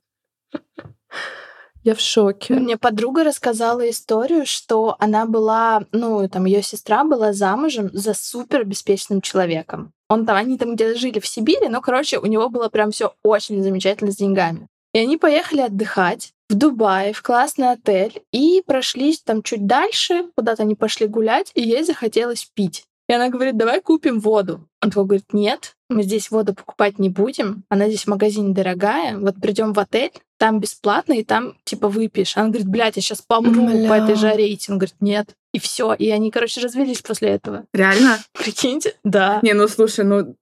Я 1.83 1.95
в 1.95 2.01
шоке. 2.01 2.55
Мне 2.55 2.75
подруга 2.75 3.23
рассказала 3.23 3.89
историю, 3.89 4.45
что 4.45 4.97
она 4.99 5.25
была, 5.25 5.85
ну, 5.93 6.27
там, 6.27 6.43
ее 6.43 6.61
сестра 6.61 7.05
была 7.05 7.31
замужем 7.31 7.89
за 7.93 8.13
супер 8.13 8.61
обеспеченным 8.61 9.21
человеком. 9.21 9.93
Он 10.09 10.25
там, 10.25 10.35
они 10.35 10.57
там 10.57 10.75
где-то 10.75 10.99
жили 10.99 11.19
в 11.19 11.27
Сибири, 11.27 11.69
но, 11.69 11.79
короче, 11.79 12.19
у 12.19 12.25
него 12.25 12.49
было 12.49 12.67
прям 12.67 12.91
все 12.91 13.13
очень 13.23 13.63
замечательно 13.63 14.11
с 14.11 14.17
деньгами. 14.17 14.67
И 14.93 14.99
они 14.99 15.15
поехали 15.15 15.61
отдыхать 15.61 16.33
в 16.49 16.55
Дубае, 16.55 17.13
в 17.13 17.21
классный 17.21 17.71
отель, 17.71 18.21
и 18.31 18.63
прошлись 18.65 19.21
там 19.21 19.43
чуть 19.43 19.65
дальше, 19.65 20.25
куда-то 20.35 20.63
они 20.63 20.75
пошли 20.75 21.07
гулять, 21.07 21.51
и 21.55 21.61
ей 21.61 21.83
захотелось 21.83 22.49
пить. 22.53 22.85
И 23.09 23.13
она 23.13 23.29
говорит, 23.29 23.57
давай 23.57 23.81
купим 23.81 24.19
воду. 24.19 24.67
Он 24.81 24.89
такой 24.89 25.05
говорит, 25.05 25.33
нет, 25.33 25.75
мы 25.89 26.03
здесь 26.03 26.29
воду 26.29 26.53
покупать 26.53 26.99
не 26.99 27.09
будем, 27.09 27.63
она 27.69 27.87
здесь 27.87 28.03
в 28.03 28.07
магазине 28.07 28.53
дорогая, 28.53 29.17
вот 29.17 29.35
придем 29.41 29.73
в 29.73 29.79
отель, 29.79 30.11
там 30.37 30.59
бесплатно, 30.59 31.13
и 31.13 31.23
там 31.23 31.55
типа 31.63 31.87
выпьешь. 31.87 32.37
Она 32.37 32.49
говорит, 32.49 32.67
блядь, 32.67 32.95
я 32.95 33.01
сейчас 33.01 33.21
помру 33.21 33.67
Бля. 33.67 33.89
по 33.89 33.93
этой 33.93 34.15
жаре. 34.15 34.47
И 34.51 34.59
он 34.69 34.77
говорит, 34.77 34.95
нет. 34.99 35.35
И 35.53 35.59
все. 35.59 35.93
И 35.93 36.09
они, 36.09 36.31
короче, 36.31 36.61
развелись 36.61 37.01
после 37.01 37.29
этого. 37.29 37.65
Реально? 37.73 38.19
Прикиньте? 38.33 38.95
Да. 39.03 39.39
Не, 39.41 39.53
ну 39.53 39.67
слушай, 39.67 40.05
ну 40.05 40.35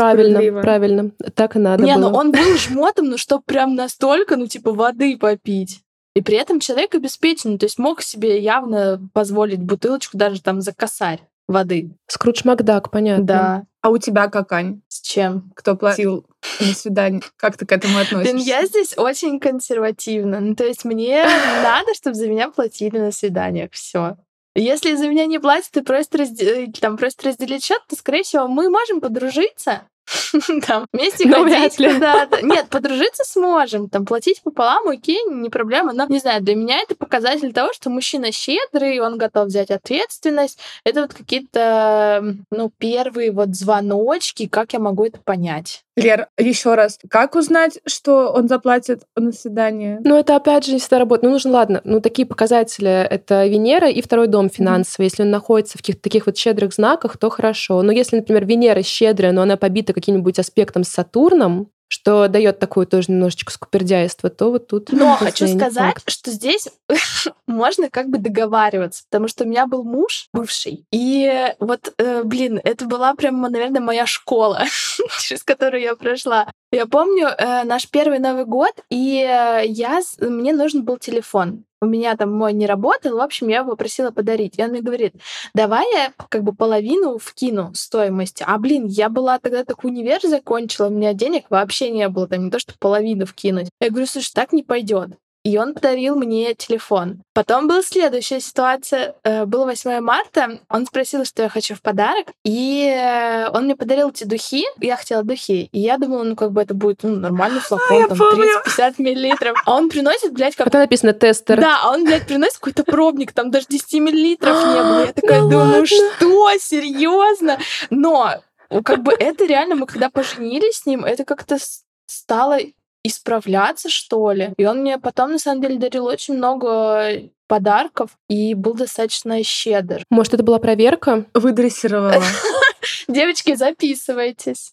Правильно, 0.00 0.62
правильно. 0.62 1.10
Так 1.34 1.56
и 1.56 1.58
надо 1.58 1.84
Не, 1.84 1.96
было. 1.96 2.10
ну 2.10 2.16
он 2.16 2.32
был 2.32 2.56
жмотом, 2.56 3.08
ну 3.10 3.18
что 3.18 3.40
прям 3.40 3.74
настолько, 3.74 4.36
ну 4.36 4.46
типа 4.46 4.72
воды 4.72 5.16
попить. 5.16 5.82
И 6.14 6.22
при 6.22 6.36
этом 6.36 6.60
человек 6.60 6.94
обеспечен, 6.94 7.58
то 7.58 7.66
есть 7.66 7.78
мог 7.78 8.00
себе 8.00 8.40
явно 8.40 9.00
позволить 9.12 9.62
бутылочку 9.62 10.16
даже 10.16 10.40
там 10.40 10.60
за 10.60 10.72
косарь 10.72 11.20
воды. 11.46 11.90
Скрудж 12.06 12.42
Макдак, 12.44 12.90
понятно. 12.90 13.24
Да. 13.24 13.64
А 13.82 13.90
у 13.90 13.98
тебя 13.98 14.28
как, 14.28 14.50
Ань? 14.52 14.82
С 14.88 15.00
чем? 15.00 15.52
Кто 15.54 15.76
платил 15.76 16.26
на 16.60 16.66
свидание? 16.74 17.22
Как 17.36 17.56
ты 17.56 17.66
к 17.66 17.72
этому 17.72 17.98
относишься? 17.98 18.36
Я 18.36 18.66
здесь 18.66 18.98
очень 18.98 19.38
консервативна. 19.38 20.40
Ну, 20.40 20.56
то 20.56 20.64
есть 20.64 20.84
мне 20.84 21.22
надо, 21.62 21.94
чтобы 21.94 22.14
за 22.14 22.28
меня 22.28 22.50
платили 22.50 22.98
на 22.98 23.12
свиданиях. 23.12 23.70
Все. 23.72 24.16
Если 24.58 24.94
за 24.94 25.08
меня 25.08 25.26
не 25.26 25.38
платят 25.38 25.76
и 25.76 25.82
просят, 25.82 26.14
разде... 26.14 26.72
там, 26.80 26.96
просят 26.96 27.22
разделить 27.24 27.62
счет, 27.62 27.82
то, 27.88 27.94
скорее 27.94 28.22
всего, 28.22 28.48
мы 28.48 28.70
можем 28.70 29.02
подружиться, 29.02 29.86
там, 30.66 30.86
вместе 30.92 31.28
ну, 31.28 31.44
ходить 31.44 31.76
куда-то. 31.76 32.44
Нет, 32.44 32.68
подружиться 32.68 33.24
сможем, 33.24 33.88
там, 33.88 34.04
платить 34.04 34.42
пополам, 34.42 34.88
окей, 34.88 35.22
не 35.30 35.50
проблема. 35.50 35.92
Но, 35.92 36.06
не 36.06 36.18
знаю, 36.18 36.42
для 36.42 36.54
меня 36.54 36.80
это 36.80 36.94
показатель 36.94 37.52
того, 37.52 37.72
что 37.72 37.90
мужчина 37.90 38.32
щедрый, 38.32 39.00
он 39.00 39.18
готов 39.18 39.48
взять 39.48 39.70
ответственность. 39.70 40.58
Это 40.84 41.02
вот 41.02 41.14
какие-то, 41.14 42.36
ну, 42.50 42.70
первые 42.78 43.32
вот 43.32 43.54
звоночки, 43.54 44.46
как 44.46 44.72
я 44.72 44.78
могу 44.78 45.04
это 45.04 45.18
понять. 45.20 45.82
Лер, 45.96 46.28
еще 46.36 46.74
раз, 46.74 46.98
как 47.08 47.36
узнать, 47.36 47.78
что 47.86 48.30
он 48.30 48.48
заплатит 48.48 49.04
на 49.16 49.32
свидание? 49.32 49.98
Ну, 50.04 50.18
это 50.18 50.36
опять 50.36 50.66
же 50.66 50.72
не 50.74 50.78
всегда 50.78 50.98
работает. 50.98 51.22
Ну, 51.22 51.30
нужно, 51.30 51.52
ладно, 51.52 51.80
ну, 51.84 52.02
такие 52.02 52.26
показатели— 52.26 52.90
это 53.10 53.46
Венера 53.46 53.88
и 53.88 54.02
второй 54.02 54.26
дом 54.26 54.50
финансовый. 54.50 55.06
Mm-hmm. 55.06 55.10
Если 55.10 55.22
он 55.22 55.30
находится 55.30 55.78
в 55.78 55.80
каких-то 55.80 56.02
таких 56.02 56.26
вот 56.26 56.36
щедрых 56.36 56.74
знаках, 56.74 57.16
то 57.16 57.30
хорошо. 57.30 57.80
Но 57.80 57.92
если, 57.92 58.16
например, 58.16 58.44
Венера 58.44 58.82
щедрая, 58.82 59.32
но 59.32 59.40
она 59.40 59.56
побита 59.56 59.94
каким-нибудь 59.96 60.38
аспектом 60.38 60.84
с 60.84 60.90
Сатурном, 60.90 61.70
что 61.88 62.28
дает 62.28 62.58
такое 62.58 62.84
тоже 62.84 63.12
немножечко 63.12 63.52
скупердяйство, 63.52 64.28
то 64.28 64.50
вот 64.50 64.66
тут... 64.66 64.92
Но 64.92 65.16
хочу 65.18 65.46
сказать, 65.46 65.94
факт. 65.94 66.10
что 66.10 66.30
здесь 66.30 66.68
можно 67.46 67.88
как 67.88 68.08
бы 68.08 68.18
договариваться, 68.18 69.04
потому 69.08 69.28
что 69.28 69.44
у 69.44 69.46
меня 69.46 69.66
был 69.66 69.84
муж 69.84 70.28
бывший, 70.32 70.84
и 70.92 71.54
вот, 71.58 71.94
э, 71.98 72.22
блин, 72.24 72.60
это 72.62 72.84
была 72.84 73.14
прям, 73.14 73.40
наверное, 73.40 73.80
моя 73.80 74.04
школа, 74.04 74.64
через 75.20 75.42
которую 75.42 75.82
я 75.82 75.94
прошла. 75.96 76.50
Я 76.70 76.86
помню 76.86 77.28
э, 77.28 77.64
наш 77.64 77.88
первый 77.88 78.18
Новый 78.18 78.44
год, 78.44 78.72
и 78.90 79.18
э, 79.20 79.62
я, 79.66 80.00
мне 80.20 80.52
нужен 80.52 80.84
был 80.84 80.98
телефон 80.98 81.64
у 81.80 81.86
меня 81.86 82.16
там 82.16 82.32
мой 82.32 82.52
не 82.52 82.66
работал, 82.66 83.16
в 83.16 83.20
общем, 83.20 83.48
я 83.48 83.58
его 83.58 83.70
попросила 83.70 84.10
подарить. 84.10 84.58
И 84.58 84.62
он 84.62 84.70
мне 84.70 84.80
говорит, 84.80 85.14
давай 85.54 85.84
я 85.92 86.12
как 86.28 86.42
бы 86.42 86.54
половину 86.54 87.18
вкину 87.18 87.72
стоимости. 87.74 88.44
А, 88.46 88.58
блин, 88.58 88.86
я 88.86 89.08
была 89.08 89.38
тогда 89.38 89.64
так 89.64 89.84
универ 89.84 90.20
закончила, 90.22 90.86
у 90.86 90.90
меня 90.90 91.12
денег 91.12 91.44
вообще 91.50 91.90
не 91.90 92.08
было, 92.08 92.28
там 92.28 92.44
не 92.44 92.50
то, 92.50 92.58
что 92.58 92.74
половину 92.78 93.26
вкинуть. 93.26 93.68
Я 93.80 93.90
говорю, 93.90 94.06
слушай, 94.06 94.32
так 94.32 94.52
не 94.52 94.62
пойдет 94.62 95.10
и 95.46 95.58
он 95.58 95.74
подарил 95.74 96.16
мне 96.16 96.54
телефон. 96.54 97.22
Потом 97.32 97.68
была 97.68 97.80
следующая 97.80 98.40
ситуация. 98.40 99.14
Э, 99.22 99.44
было 99.44 99.64
8 99.64 100.00
марта, 100.00 100.58
он 100.68 100.86
спросил, 100.86 101.24
что 101.24 101.44
я 101.44 101.48
хочу 101.48 101.76
в 101.76 101.82
подарок, 101.82 102.26
и 102.42 102.84
э, 102.84 103.48
он 103.50 103.66
мне 103.66 103.76
подарил 103.76 104.10
эти 104.10 104.24
духи. 104.24 104.64
Я 104.80 104.96
хотела 104.96 105.22
духи, 105.22 105.68
и 105.70 105.78
я 105.78 105.98
думала, 105.98 106.24
ну, 106.24 106.34
как 106.34 106.50
бы 106.50 106.62
это 106.62 106.74
будет 106.74 107.04
ну, 107.04 107.14
нормальный 107.14 107.60
флакон, 107.60 108.08
там, 108.08 108.18
30-50 108.18 108.94
миллилитров. 108.98 109.56
А 109.64 109.76
он 109.76 109.88
приносит, 109.88 110.32
блядь, 110.32 110.56
как... 110.56 110.66
Это 110.66 110.78
написано 110.78 111.12
тестер. 111.12 111.60
Да, 111.60 111.78
а 111.80 111.92
он, 111.92 112.04
блядь, 112.04 112.26
приносит 112.26 112.56
какой-то 112.56 112.82
пробник, 112.82 113.30
там 113.30 113.52
даже 113.52 113.66
10 113.68 114.00
миллилитров 114.00 114.56
не 114.56 114.82
было. 114.82 115.06
Я 115.06 115.12
такая 115.12 115.42
ну 115.42 115.50
думаю, 115.50 115.86
что, 115.86 116.50
серьезно? 116.58 117.60
Но 117.90 118.34
как 118.82 119.04
бы 119.04 119.12
это 119.16 119.44
реально, 119.44 119.76
мы 119.76 119.86
когда 119.86 120.10
поженились 120.10 120.78
с 120.78 120.86
ним, 120.86 121.04
это 121.04 121.24
как-то 121.24 121.58
стало 122.06 122.58
исправляться, 123.06 123.88
что 123.88 124.32
ли. 124.32 124.52
И 124.56 124.64
он 124.66 124.80
мне 124.80 124.98
потом, 124.98 125.32
на 125.32 125.38
самом 125.38 125.62
деле, 125.62 125.78
дарил 125.78 126.06
очень 126.06 126.34
много 126.34 127.22
подарков 127.46 128.10
и 128.28 128.54
был 128.54 128.74
достаточно 128.74 129.42
щедр. 129.42 130.02
Может, 130.10 130.34
это 130.34 130.42
была 130.42 130.58
проверка? 130.58 131.26
Выдрессировала. 131.34 132.22
Девочки, 133.08 133.54
записывайтесь. 133.54 134.72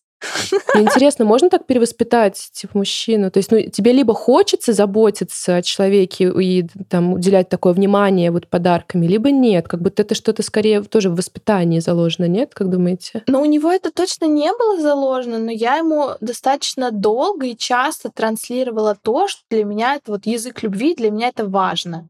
Интересно, 0.75 1.25
можно 1.25 1.49
так 1.49 1.65
перевоспитать 1.65 2.49
типа 2.53 2.77
мужчину? 2.77 3.31
То 3.31 3.37
есть, 3.37 3.51
ну, 3.51 3.61
тебе 3.69 3.91
либо 3.91 4.13
хочется 4.13 4.73
заботиться 4.73 5.57
о 5.57 5.61
человеке 5.61 6.31
и 6.39 6.67
там 6.89 7.13
уделять 7.13 7.49
такое 7.49 7.73
внимание 7.73 8.31
вот 8.31 8.47
подарками, 8.47 9.05
либо 9.07 9.31
нет. 9.31 9.67
Как 9.67 9.81
будто 9.81 10.01
это 10.01 10.15
что-то 10.15 10.43
скорее 10.43 10.81
тоже 10.83 11.09
в 11.09 11.15
воспитании 11.15 11.79
заложено, 11.79 12.27
нет? 12.27 12.53
Как 12.53 12.69
думаете? 12.69 13.23
Ну, 13.27 13.41
у 13.41 13.45
него 13.45 13.71
это 13.71 13.91
точно 13.91 14.25
не 14.25 14.51
было 14.51 14.81
заложено, 14.81 15.39
но 15.39 15.51
я 15.51 15.77
ему 15.77 16.11
достаточно 16.21 16.91
долго 16.91 17.47
и 17.47 17.57
часто 17.57 18.09
транслировала 18.09 18.97
то, 19.01 19.27
что 19.27 19.41
для 19.49 19.63
меня 19.63 19.95
это 19.95 20.11
вот 20.11 20.25
язык 20.25 20.63
любви, 20.63 20.95
для 20.95 21.11
меня 21.11 21.29
это 21.29 21.45
важно. 21.45 22.09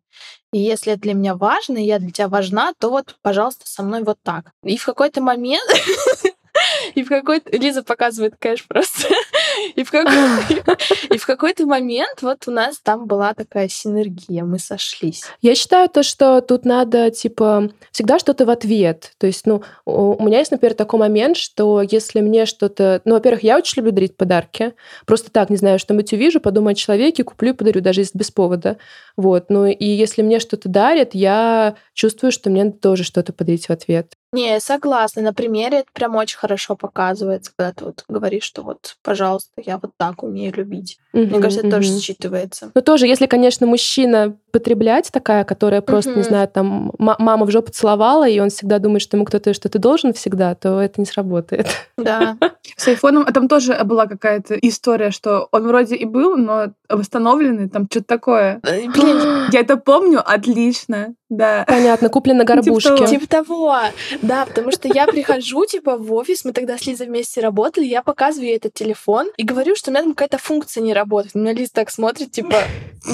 И 0.52 0.60
если 0.60 0.94
это 0.94 1.02
для 1.02 1.16
меня 1.16 1.36
важно, 1.36 1.78
и 1.78 1.86
я 1.86 2.00
для 2.00 2.12
тебя 2.12 2.28
важна, 2.28 2.74
то 2.80 2.90
вот, 2.90 3.16
пожалуйста, 3.22 3.64
со 3.66 3.82
мной 3.82 4.04
вот 4.04 4.18
так. 4.24 4.52
И 4.64 4.78
в 4.78 4.86
какой-то 4.86 5.22
момент 5.22 5.68
И 6.96 7.04
в 7.04 7.10
какой-то... 7.10 7.56
Лиза 7.56 7.84
показывает 7.84 8.36
кэш 8.40 8.66
просто. 8.68 9.08
И 9.76 9.84
в, 9.84 9.92
какой... 9.92 10.14
и 11.16 11.18
в 11.18 11.26
какой-то 11.26 11.66
момент 11.66 12.22
вот 12.22 12.48
у 12.48 12.52
нас 12.52 12.80
там 12.82 13.06
была 13.06 13.34
такая 13.34 13.68
синергия, 13.68 14.44
мы 14.44 14.60
сошлись. 14.60 15.24
Я 15.42 15.56
считаю 15.56 15.90
то, 15.90 16.04
что 16.04 16.42
тут 16.42 16.66
надо, 16.66 17.12
типа, 17.12 17.70
всегда 17.92 18.20
что-то 18.20 18.46
в 18.46 18.50
ответ. 18.50 19.14
То 19.18 19.28
есть, 19.28 19.46
ну, 19.46 19.64
у 19.86 20.24
меня 20.24 20.40
есть, 20.40 20.52
например, 20.52 20.76
такой 20.76 21.00
момент, 21.00 21.38
что 21.38 21.82
если 21.82 22.22
мне 22.22 22.46
что-то... 22.46 23.02
Ну, 23.06 23.14
во-первых, 23.14 23.44
я 23.44 23.58
очень 23.58 23.78
люблю 23.78 23.92
дарить 23.92 24.18
подарки. 24.18 24.74
Просто 25.06 25.32
так, 25.32 25.50
не 25.50 25.58
знаю, 25.58 25.80
что-нибудь 25.80 26.12
увижу, 26.14 26.40
подумаю 26.40 26.74
о 26.74 26.76
человеке, 26.76 27.24
куплю 27.24 27.52
и 27.52 27.56
подарю, 27.56 27.82
даже 27.82 28.02
если 28.02 28.18
без 28.18 28.32
повода. 28.32 28.78
Вот. 29.16 29.50
Ну, 29.50 29.66
и 29.66 29.86
если 29.86 30.22
мне 30.22 30.40
что-то 30.40 30.70
дарят, 30.70 31.14
я 31.14 31.76
чувствую, 31.94 32.32
что 32.32 32.50
мне 32.50 32.72
тоже 32.72 33.04
что-то 33.04 33.34
подарить 33.34 33.68
в 33.68 33.72
ответ. 33.72 34.14
Не, 34.34 34.60
согласна. 34.60 35.22
На 35.22 35.34
примере 35.34 35.80
это 35.80 35.90
прям 35.94 36.16
очень 36.16 36.38
хорошо 36.38 36.76
показывается, 36.76 37.52
когда 37.56 37.72
ты 37.72 37.86
вот 37.86 38.04
говоришь, 38.08 38.44
что 38.44 38.64
вот, 38.64 38.98
пожалуйста, 39.04 39.62
я 39.64 39.78
вот 39.78 39.92
так 39.96 40.24
умею 40.24 40.54
любить. 40.54 40.98
Угу, 41.14 41.24
Мне 41.24 41.40
кажется, 41.40 41.60
это 41.60 41.68
угу. 41.68 41.76
тоже 41.76 41.90
считывается. 42.00 42.72
Ну, 42.74 42.82
тоже, 42.82 43.06
если, 43.06 43.28
конечно, 43.28 43.68
мужчина 43.68 44.36
потреблять 44.54 45.10
такая, 45.12 45.44
которая 45.44 45.82
просто, 45.82 46.12
угу. 46.12 46.20
не 46.20 46.24
знаю, 46.24 46.48
там, 46.48 46.94
мама 47.00 47.46
в 47.46 47.52
жопу 47.52 47.72
целовала, 47.72 48.30
и 48.30 48.40
он 48.40 48.52
всегда 48.52 48.78
думает, 48.78 49.02
что 49.02 49.18
ему 49.18 49.26
кто-то 49.26 49.52
что-то 49.52 49.80
должен 49.80 50.14
всегда, 50.14 50.54
то 50.54 50.80
это 50.80 51.02
не 51.02 51.06
сработает. 51.06 51.68
Да. 51.98 52.38
С 52.78 52.88
айфоном 52.88 53.26
там 53.26 53.48
тоже 53.48 53.84
была 53.84 54.06
какая-то 54.06 54.54
история, 54.56 55.10
что 55.10 55.48
он 55.52 55.68
вроде 55.68 55.96
и 55.96 56.06
был, 56.06 56.38
но 56.38 56.68
восстановленный, 56.88 57.68
там 57.68 57.88
что-то 57.90 58.06
такое. 58.06 58.62
Блин, 58.64 59.48
я 59.52 59.60
это 59.60 59.76
помню 59.76 60.22
отлично. 60.24 61.16
Да. 61.30 61.66
Понятно, 61.68 62.10
куплен 62.10 62.38
на 62.38 62.44
горбушке. 62.46 62.90
Типа 62.90 62.98
того. 62.98 63.08
типа 63.08 63.28
того. 63.28 63.80
Да, 64.22 64.46
потому 64.46 64.72
что 64.72 64.88
я 64.88 65.08
прихожу, 65.08 65.66
типа, 65.66 65.98
в 65.98 66.14
офис, 66.14 66.46
мы 66.46 66.54
тогда 66.54 66.78
с 66.78 66.86
Лизой 66.86 67.08
вместе 67.08 67.42
работали, 67.42 67.86
я 67.86 68.04
показываю 68.04 68.50
ей 68.50 68.58
этот 68.58 68.74
телефон 68.74 69.28
и 69.38 69.44
говорю, 69.44 69.76
что 69.76 69.90
у 69.90 69.94
меня 69.94 70.04
там 70.04 70.14
какая-то 70.14 70.38
функция 70.38 70.82
не 70.84 70.94
работает. 70.94 71.36
У 71.36 71.40
меня 71.40 71.54
Лиза 71.54 71.74
так 71.74 71.90
смотрит, 71.90 72.32
типа, 72.32 72.56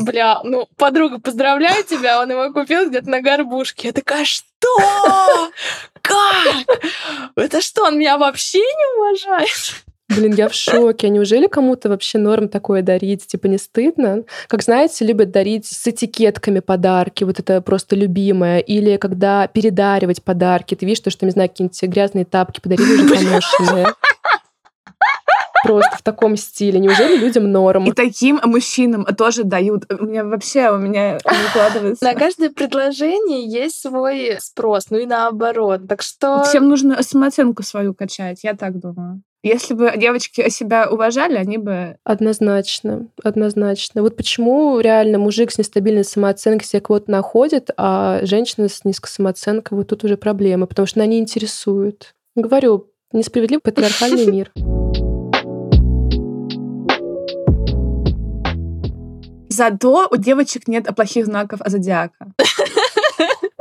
бля, 0.01 0.41
ну, 0.43 0.67
подруга, 0.77 1.19
поздравляю 1.29 1.83
тебя, 1.83 2.21
он 2.21 2.31
его 2.31 2.51
купил 2.51 2.89
где-то 2.89 3.07
на 3.07 3.21
горбушке. 3.21 3.89
Я 3.89 3.93
такая, 3.93 4.25
что? 4.25 5.51
Как? 6.01 6.81
Это 7.35 7.61
что, 7.61 7.83
он 7.83 7.99
меня 7.99 8.17
вообще 8.17 8.57
не 8.57 8.99
уважает? 8.99 9.75
Блин, 10.09 10.33
я 10.33 10.49
в 10.49 10.55
шоке. 10.55 11.09
Неужели 11.09 11.45
кому-то 11.45 11.87
вообще 11.87 12.17
норм 12.17 12.49
такое 12.49 12.81
дарить? 12.81 13.27
Типа 13.27 13.45
не 13.45 13.59
стыдно? 13.59 14.23
Как 14.47 14.63
знаете, 14.63 15.05
любят 15.05 15.29
дарить 15.29 15.67
с 15.67 15.85
этикетками 15.85 16.61
подарки. 16.61 17.23
Вот 17.23 17.39
это 17.39 17.61
просто 17.61 17.95
любимое. 17.95 18.57
Или 18.57 18.97
когда 18.97 19.45
передаривать 19.45 20.23
подарки. 20.23 20.73
Ты 20.73 20.87
видишь, 20.87 20.97
что, 20.97 21.11
что 21.11 21.25
не 21.25 21.31
знаю, 21.31 21.49
какие-нибудь 21.49 21.83
грязные 21.83 22.25
тапки 22.25 22.59
подарили 22.59 22.91
уже 22.91 23.07
поношенные. 23.07 23.93
Просто 25.69 25.97
в 25.97 26.01
таком 26.01 26.35
стиле. 26.37 26.79
Неужели 26.79 27.17
людям 27.17 27.51
норм? 27.51 27.85
И 27.85 27.91
таким 27.91 28.39
мужчинам 28.43 29.05
тоже 29.05 29.43
дают. 29.43 29.85
У 29.91 30.05
меня 30.05 30.23
вообще, 30.25 30.71
у 30.71 30.77
меня 30.77 31.13
не 31.13 31.47
укладывается. 31.49 32.03
На 32.03 32.13
каждое 32.15 32.49
предложение 32.49 33.45
есть 33.45 33.81
свой 33.81 34.37
спрос, 34.39 34.89
ну 34.89 34.97
и 34.97 35.05
наоборот. 35.05 35.81
Так 35.87 36.01
что... 36.01 36.43
Всем 36.43 36.67
нужно 36.67 37.01
самооценку 37.03 37.63
свою 37.63 37.93
качать, 37.93 38.43
я 38.43 38.55
так 38.55 38.79
думаю. 38.79 39.21
Если 39.41 39.73
бы 39.73 39.93
девочки 39.95 40.49
себя 40.49 40.89
уважали, 40.89 41.35
они 41.35 41.57
бы... 41.57 41.95
Однозначно, 42.03 43.07
однозначно. 43.23 44.01
Вот 44.01 44.17
почему 44.17 44.81
реально 44.81 45.17
мужик 45.17 45.51
с 45.51 45.57
нестабильной 45.57 46.03
самооценкой 46.03 46.67
себе 46.67 46.81
кого-то 46.81 47.09
находит, 47.09 47.69
а 47.77 48.19
женщина 48.23 48.67
с 48.67 48.83
низкой 48.83 49.09
самооценкой, 49.09 49.77
вот 49.77 49.87
тут 49.87 50.03
уже 50.03 50.17
проблемы, 50.17 50.67
потому 50.67 50.85
что 50.87 50.99
она 50.99 51.07
не 51.07 51.19
интересует. 51.19 52.15
Говорю, 52.35 52.87
несправедливый 53.13 53.61
патриархальный 53.61 54.25
мир. 54.31 54.51
Зато 59.59 60.07
у 60.09 60.15
девочек 60.15 60.69
нет 60.69 60.87
плохих 60.95 61.25
знаков 61.25 61.59
зодиака. 61.65 62.31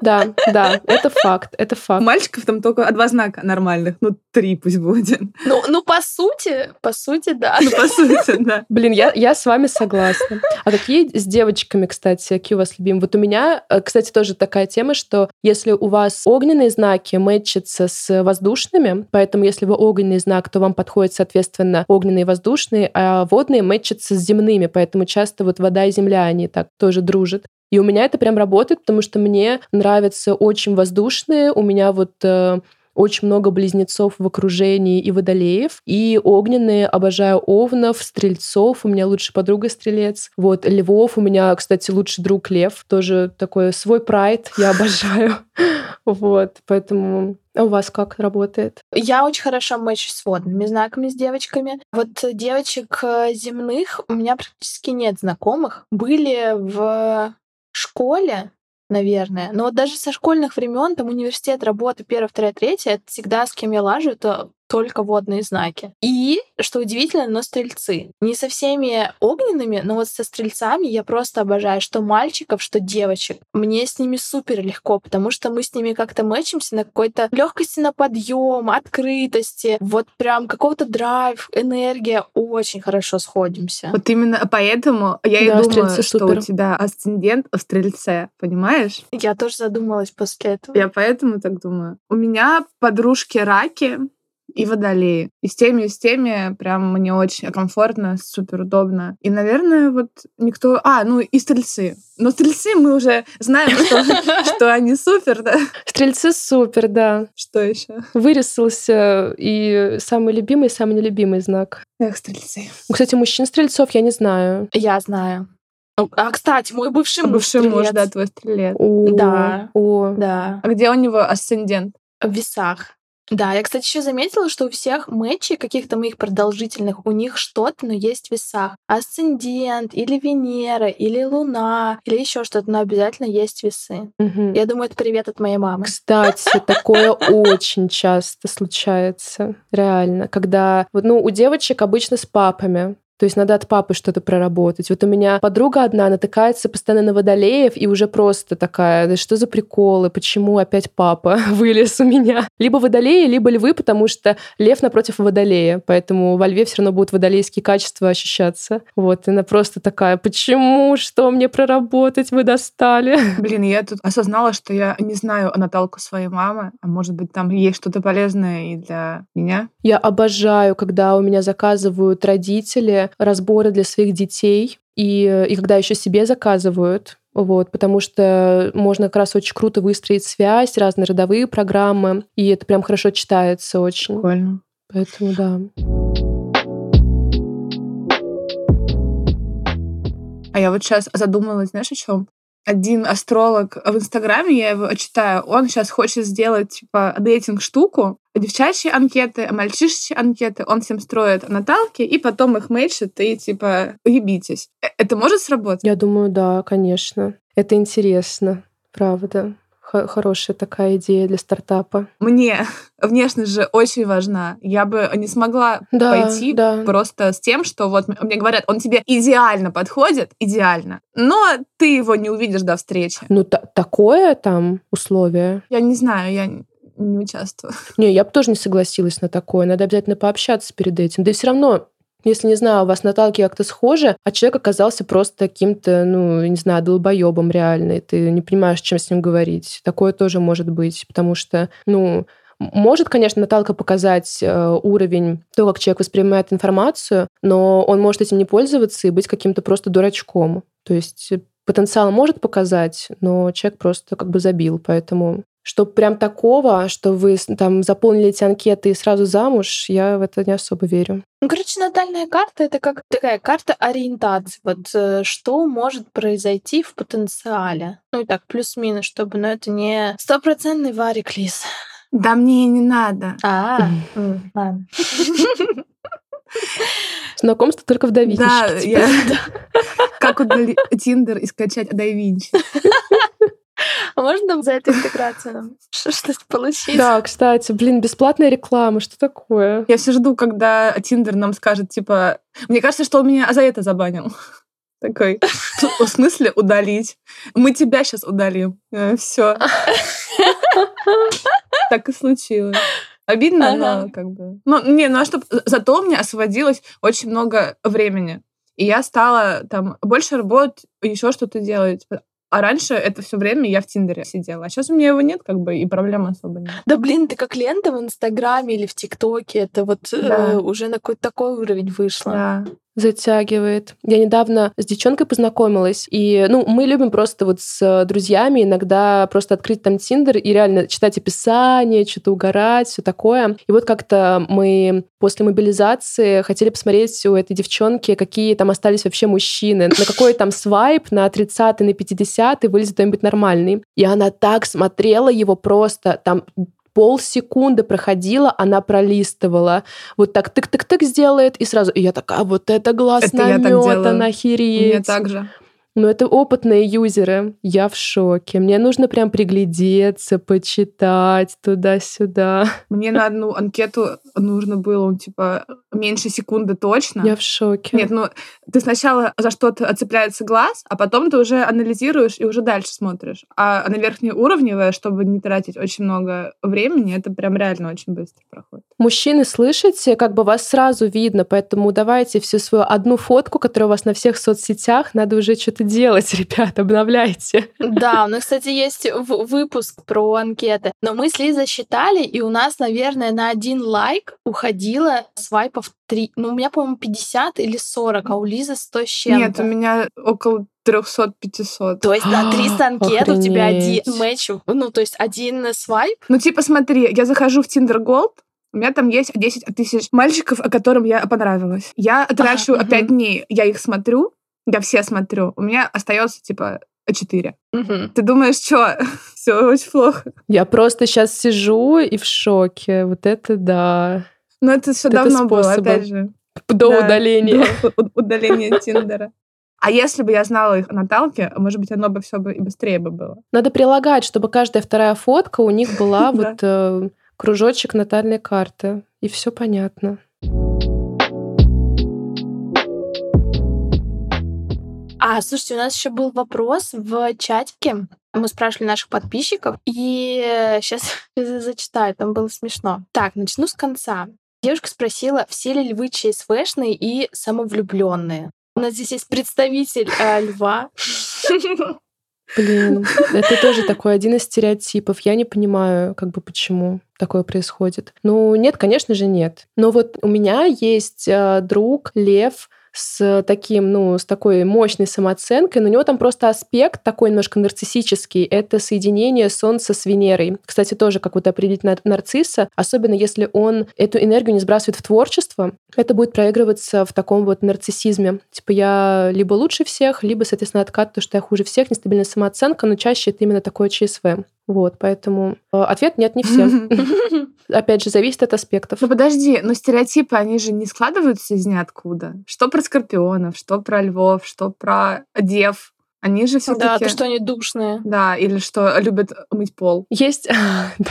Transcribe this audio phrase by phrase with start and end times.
[0.03, 2.03] Да, да, это факт, это факт.
[2.03, 5.21] У мальчиков там только два знака нормальных, ну, три пусть будет.
[5.45, 7.59] Ну, ну по сути, по сути, да.
[7.61, 8.65] Ну, по сути, да.
[8.69, 10.41] Блин, я, я с вами согласна.
[10.65, 13.03] А какие с девочками, кстати, какие у вас любимые?
[13.03, 17.89] Вот у меня, э, кстати, тоже такая тема, что если у вас огненные знаки мэтчатся
[17.89, 23.27] с воздушными, поэтому если вы огненный знак, то вам подходят, соответственно, огненные и воздушные, а
[23.27, 27.45] водные мэтчатся с земными, поэтому часто вот вода и земля, они так тоже дружат.
[27.71, 31.53] И у меня это прям работает, потому что мне нравятся очень воздушные.
[31.53, 32.61] У меня вот э,
[32.99, 35.83] очень много близнецов в окружении и водолеев.
[35.87, 38.85] И огненные, обожаю овнов, стрельцов.
[38.85, 40.31] У меня лучшая подруга стрелец.
[40.37, 41.17] Вот, львов.
[41.17, 42.85] У меня, кстати, лучший друг лев.
[42.89, 44.51] Тоже такой свой прайд.
[44.59, 45.37] Я обожаю.
[46.05, 48.81] Вот, поэтому а у вас как работает?
[48.95, 51.81] Я очень хорошо мэчу с водными знаками, с девочками.
[51.93, 55.85] Вот девочек э, земных у меня практически нет знакомых.
[55.91, 57.35] Были в
[57.73, 58.53] школе,
[58.89, 59.53] наверное.
[59.53, 63.53] Но вот даже со школьных времен, там университет, работа, первая, вторая, третья, это всегда с
[63.53, 65.93] кем я лажу, это только водные знаки.
[66.03, 68.13] И, что удивительно, но стрельцы.
[68.21, 73.39] Не со всеми огненными, но вот со стрельцами я просто обожаю, что мальчиков, что девочек.
[73.53, 77.81] Мне с ними супер легко, потому что мы с ними как-то мэчимся на какой-то легкости
[77.81, 83.91] на подъем, открытости, вот прям какого-то драйв, энергия, очень хорошо сходимся.
[83.93, 86.39] Вот именно поэтому я и думаю, что супер.
[86.39, 89.03] у тебя асцендент в стрельце, понимаешь?
[89.13, 90.77] Я тоже задумалась после этого.
[90.77, 91.99] Я поэтому так думаю.
[92.09, 93.99] У меня подружки раки,
[94.59, 95.31] и водолеи.
[95.41, 99.17] И с теми, и с теми прям мне очень комфортно, супер удобно.
[99.23, 100.81] И, наверное, вот никто...
[100.83, 101.97] А, ну и стрельцы.
[102.17, 103.71] Но стрельцы мы уже знаем,
[104.45, 105.57] что, они супер, да?
[105.87, 107.29] Стрельцы супер, да.
[107.37, 108.01] Что еще?
[108.15, 111.85] Вырисовался и самый любимый, и самый нелюбимый знак.
[112.01, 112.69] Эх, стрельцы.
[112.91, 114.69] Кстати, мужчин-стрельцов я не знаю.
[114.73, 115.49] Я знаю.
[115.97, 117.75] А, кстати, мой бывший муж Бывший стрелец.
[117.75, 118.75] муж, да, твой стрелец.
[118.77, 119.71] О, да.
[119.73, 120.15] О.
[120.19, 120.61] Да.
[120.65, 121.95] А где у него асцендент?
[122.21, 122.98] В весах.
[123.31, 127.87] Да, я, кстати, еще заметила, что у всех матчей каких-то моих продолжительных, у них что-то,
[127.87, 128.77] но есть в весах.
[128.87, 134.11] Асцендент, или Венера, или Луна, или еще что-то, но обязательно есть весы.
[134.19, 134.53] Угу.
[134.55, 135.85] Я думаю, это привет от моей мамы.
[135.85, 143.37] Кстати, такое очень часто случается, реально, когда, ну, у девочек обычно с папами, то есть
[143.37, 144.91] надо от папы что-то проработать.
[144.91, 149.37] Вот у меня подруга одна натыкается постоянно на водолеев и уже просто такая, да что
[149.37, 152.49] за приколы, почему опять папа вылез у меня?
[152.59, 157.13] Либо водолеи, либо львы, потому что лев напротив водолея, поэтому во льве все равно будут
[157.13, 158.83] водолейские качества ощущаться.
[158.95, 163.19] Вот, и она просто такая, почему, что мне проработать, вы достали?
[163.39, 167.51] Блин, я тут осознала, что я не знаю Наталку своей мамы, а может быть там
[167.51, 169.69] есть что-то полезное и для меня?
[169.83, 175.95] Я обожаю, когда у меня заказывают родители разборы для своих детей, и, и когда еще
[175.95, 182.25] себе заказывают, вот, потому что можно как раз очень круто выстроить связь, разные родовые программы,
[182.37, 184.17] и это прям хорошо читается очень.
[184.17, 184.61] Прикольно.
[184.93, 185.61] Поэтому да.
[190.53, 192.29] А я вот сейчас задумалась, знаешь, о чем?
[192.69, 199.49] Один астролог в Инстаграме, я его читаю, он сейчас хочет сделать, типа, дейтинг-штуку, девчачьи анкеты,
[199.51, 204.69] мальчишечьи анкеты, он всем строит наталки, и потом их мэчит, и, типа, уебитесь.
[204.83, 205.85] Э, это может сработать?
[205.85, 207.35] Я думаю, да, конечно.
[207.57, 209.57] Это интересно, правда
[209.89, 212.07] хорошая такая идея для стартапа.
[212.21, 212.67] Мне
[213.01, 214.57] внешность же очень важна.
[214.61, 216.83] Я бы не смогла да, пойти да.
[216.85, 222.15] просто с тем, что вот мне говорят, он тебе идеально подходит, идеально, но ты его
[222.17, 223.21] не увидишь до встречи.
[223.29, 225.63] Ну, такое там условие?
[225.71, 226.47] Я не знаю, я
[226.97, 227.73] не участвую.
[227.97, 229.67] Не, я бы тоже не согласилась на такое.
[229.67, 231.23] Надо обязательно пообщаться перед этим.
[231.23, 231.89] Да и все равно
[232.25, 236.57] если, не знаю, у вас Наталки как-то схожи, а человек оказался просто каким-то, ну, не
[236.57, 239.81] знаю, долбоебом реально, и ты не понимаешь, чем с ним говорить.
[239.85, 242.27] Такое тоже может быть, потому что, ну,
[242.59, 248.37] может, конечно, Наталка показать э, уровень того, как человек воспринимает информацию, но он может этим
[248.37, 250.65] не пользоваться и быть каким-то просто дурачком.
[250.83, 251.33] То есть
[251.65, 257.37] потенциал может показать, но человек просто как бы забил, поэтому что прям такого, что вы
[257.37, 261.23] там заполнили эти анкеты и сразу замуж, я в это не особо верю.
[261.43, 264.61] Ну, короче, натальная карта— это как такая карта ориентации.
[264.65, 268.01] Вот э, что может произойти в потенциале.
[268.15, 271.65] Ну и так, плюс-минус, чтобы, но это не стопроцентный варик лис.
[272.13, 273.37] Да мне не надо.
[273.43, 273.91] А,
[274.55, 274.87] ладно.
[277.37, 278.39] Знакомство только в Давинчи.
[278.39, 279.07] Да, я...
[280.19, 282.53] Как удалить Тиндер и скачать Дайвинчи.
[284.15, 286.97] А можно за эту интеграцию нам что-то получить?
[286.97, 289.85] Да, кстати, блин, бесплатная реклама, что такое?
[289.89, 292.41] Я все жду, когда Тиндер нам скажет, типа...
[292.69, 294.33] Мне кажется, что он меня за это забанил.
[295.01, 295.39] Такой,
[296.01, 297.19] в смысле удалить?
[297.55, 298.81] Мы тебя сейчас удалим.
[299.17, 299.57] Все.
[301.91, 302.77] Так и случилось.
[303.25, 304.03] Обидно, Ага.
[304.03, 304.61] но как бы...
[304.65, 305.41] Ну, не, ну а что...
[305.65, 308.43] Зато у меня освободилось очень много времени.
[308.77, 312.07] И я стала там больше работать, еще что-то делать.
[312.51, 314.65] А раньше это все время я в Тиндере сидела.
[314.65, 316.71] А сейчас у меня его нет, как бы, и проблем особо нет.
[316.87, 320.59] Да блин, ты как лента в Инстаграме или в ТикТоке, это вот э, Да.
[320.61, 322.33] уже на какой-то такой уровень вышло.
[322.33, 322.65] Да.
[322.99, 323.95] Затягивает.
[324.03, 329.29] Я недавно с девчонкой познакомилась, и, ну, мы любим просто вот с э, друзьями иногда
[329.29, 333.57] просто открыть там Тиндер и реально читать описание, что-то угорать, все такое.
[333.69, 339.29] И вот как-то мы после мобилизации хотели посмотреть у этой девчонки, какие там остались вообще
[339.29, 343.85] мужчины, на какой там свайп, на 30 на 50 вылезет кто-нибудь нормальный.
[343.95, 346.43] И она так смотрела его просто, там
[346.99, 349.85] полсекунды проходила, она пролистывала.
[350.17, 351.93] Вот так тык-тык-тык сделает, и сразу...
[351.93, 353.37] И я такая, «А вот это глаз Это.
[354.25, 354.95] У охереть.
[354.95, 355.49] меня так же.
[355.99, 357.57] Ну, это опытные юзеры.
[357.61, 358.61] Я в шоке.
[358.61, 362.67] Мне нужно прям приглядеться, почитать туда-сюда.
[362.89, 367.23] Мне на одну анкету нужно было, ну, типа, меньше секунды точно.
[367.27, 367.97] Я в шоке.
[367.97, 368.27] Нет, ну,
[368.73, 373.45] ты сначала за что-то отцепляется глаз, а потом ты уже анализируешь и уже дальше смотришь.
[373.57, 378.87] А на верхнеуровневое, чтобы не тратить очень много времени, это прям реально очень быстро проходит.
[378.99, 383.91] Мужчины, слышите, как бы вас сразу видно, поэтому давайте всю свою одну фотку, которая у
[383.91, 387.69] вас на всех соцсетях, надо уже что-то делать, ребят, обновляйте.
[387.79, 390.93] Да, у нас, кстати, есть в- выпуск про анкеты.
[391.01, 396.33] Но мы с Лизой считали, и у нас, наверное, на один лайк уходило свайпов 3.
[396.37, 399.39] Ну, у меня, по-моему, 50 или 40, а у Лизы 100 с чем-то.
[399.39, 401.99] Нет, у меня около 300-500.
[402.01, 406.19] То есть на 300 анкет у тебя один матч, ну, то есть один свайп.
[406.29, 408.33] Ну, типа, смотри, я захожу в Tinder Gold,
[408.73, 411.93] у меня там есть 10 тысяч мальчиков, о которым я понравилась.
[411.97, 412.87] Я трачу мгм.
[412.89, 414.35] 5 дней, я их смотрю,
[414.67, 415.53] я все смотрю.
[415.57, 417.55] У меня остается, типа, 4.
[417.73, 418.11] Мгм.
[418.15, 418.99] Ты думаешь, что?
[419.35, 420.31] Все очень плохо.
[420.47, 423.07] Я просто сейчас сижу и в шоке.
[423.07, 424.25] Вот это да.
[424.61, 425.91] Но это все Это давно было, способы.
[425.91, 426.29] опять же.
[426.69, 427.65] До Да, удаления.
[427.83, 429.33] до удаления Тиндера.
[429.81, 432.61] А если бы я знала их о Наталке, может быть, оно бы все бы и
[432.61, 433.39] быстрее бы было.
[433.53, 439.05] Надо прилагать, чтобы каждая вторая фотка у них была вот э, кружочек натальной карты.
[439.23, 440.19] И все понятно.
[445.21, 448.07] А, слушайте, у нас еще был вопрос в чатике.
[448.35, 453.03] Мы спрашивали наших подписчиков, и сейчас зачитаю, там было смешно.
[453.13, 454.29] Так, начну с конца.
[454.63, 458.51] Девушка спросила, все ли львы ЧСВшные и самовлюбленные.
[458.75, 460.91] У нас здесь есть представитель э, льва.
[462.57, 465.21] Блин, это тоже такой один из стереотипов.
[465.21, 468.15] Я не понимаю, как бы почему такое происходит.
[468.23, 469.67] Ну, нет, конечно же, нет.
[469.77, 475.83] Но вот у меня есть э, друг Лев с таким, ну, с такой мощной самооценкой,
[475.83, 478.45] но у него там просто аспект такой немножко нарциссический.
[478.45, 480.57] Это соединение Солнца с Венерой.
[480.65, 485.03] Кстати, тоже как вот определить нар- нарцисса, особенно если он эту энергию не сбрасывает в
[485.03, 488.41] творчество, это будет проигрываться в таком вот нарциссизме.
[488.51, 492.87] Типа я либо лучше всех, либо, соответственно, откат, то, что я хуже всех, нестабильная самооценка,
[492.87, 494.45] но чаще это именно такое ЧСВ.
[494.69, 496.69] Вот, поэтому э, ответ нет, не все.
[497.73, 499.01] Опять же, зависит от аспектов.
[499.01, 502.35] Ну подожди, но стереотипы, они же не складываются из ниоткуда.
[502.47, 505.93] Что про скорпионов, что про львов, что про дев.
[506.21, 508.01] Они же все Да, таки то, что они душные.
[508.05, 510.07] Да, или что любят мыть пол.
[510.11, 510.49] Есть...
[510.99, 511.11] Да.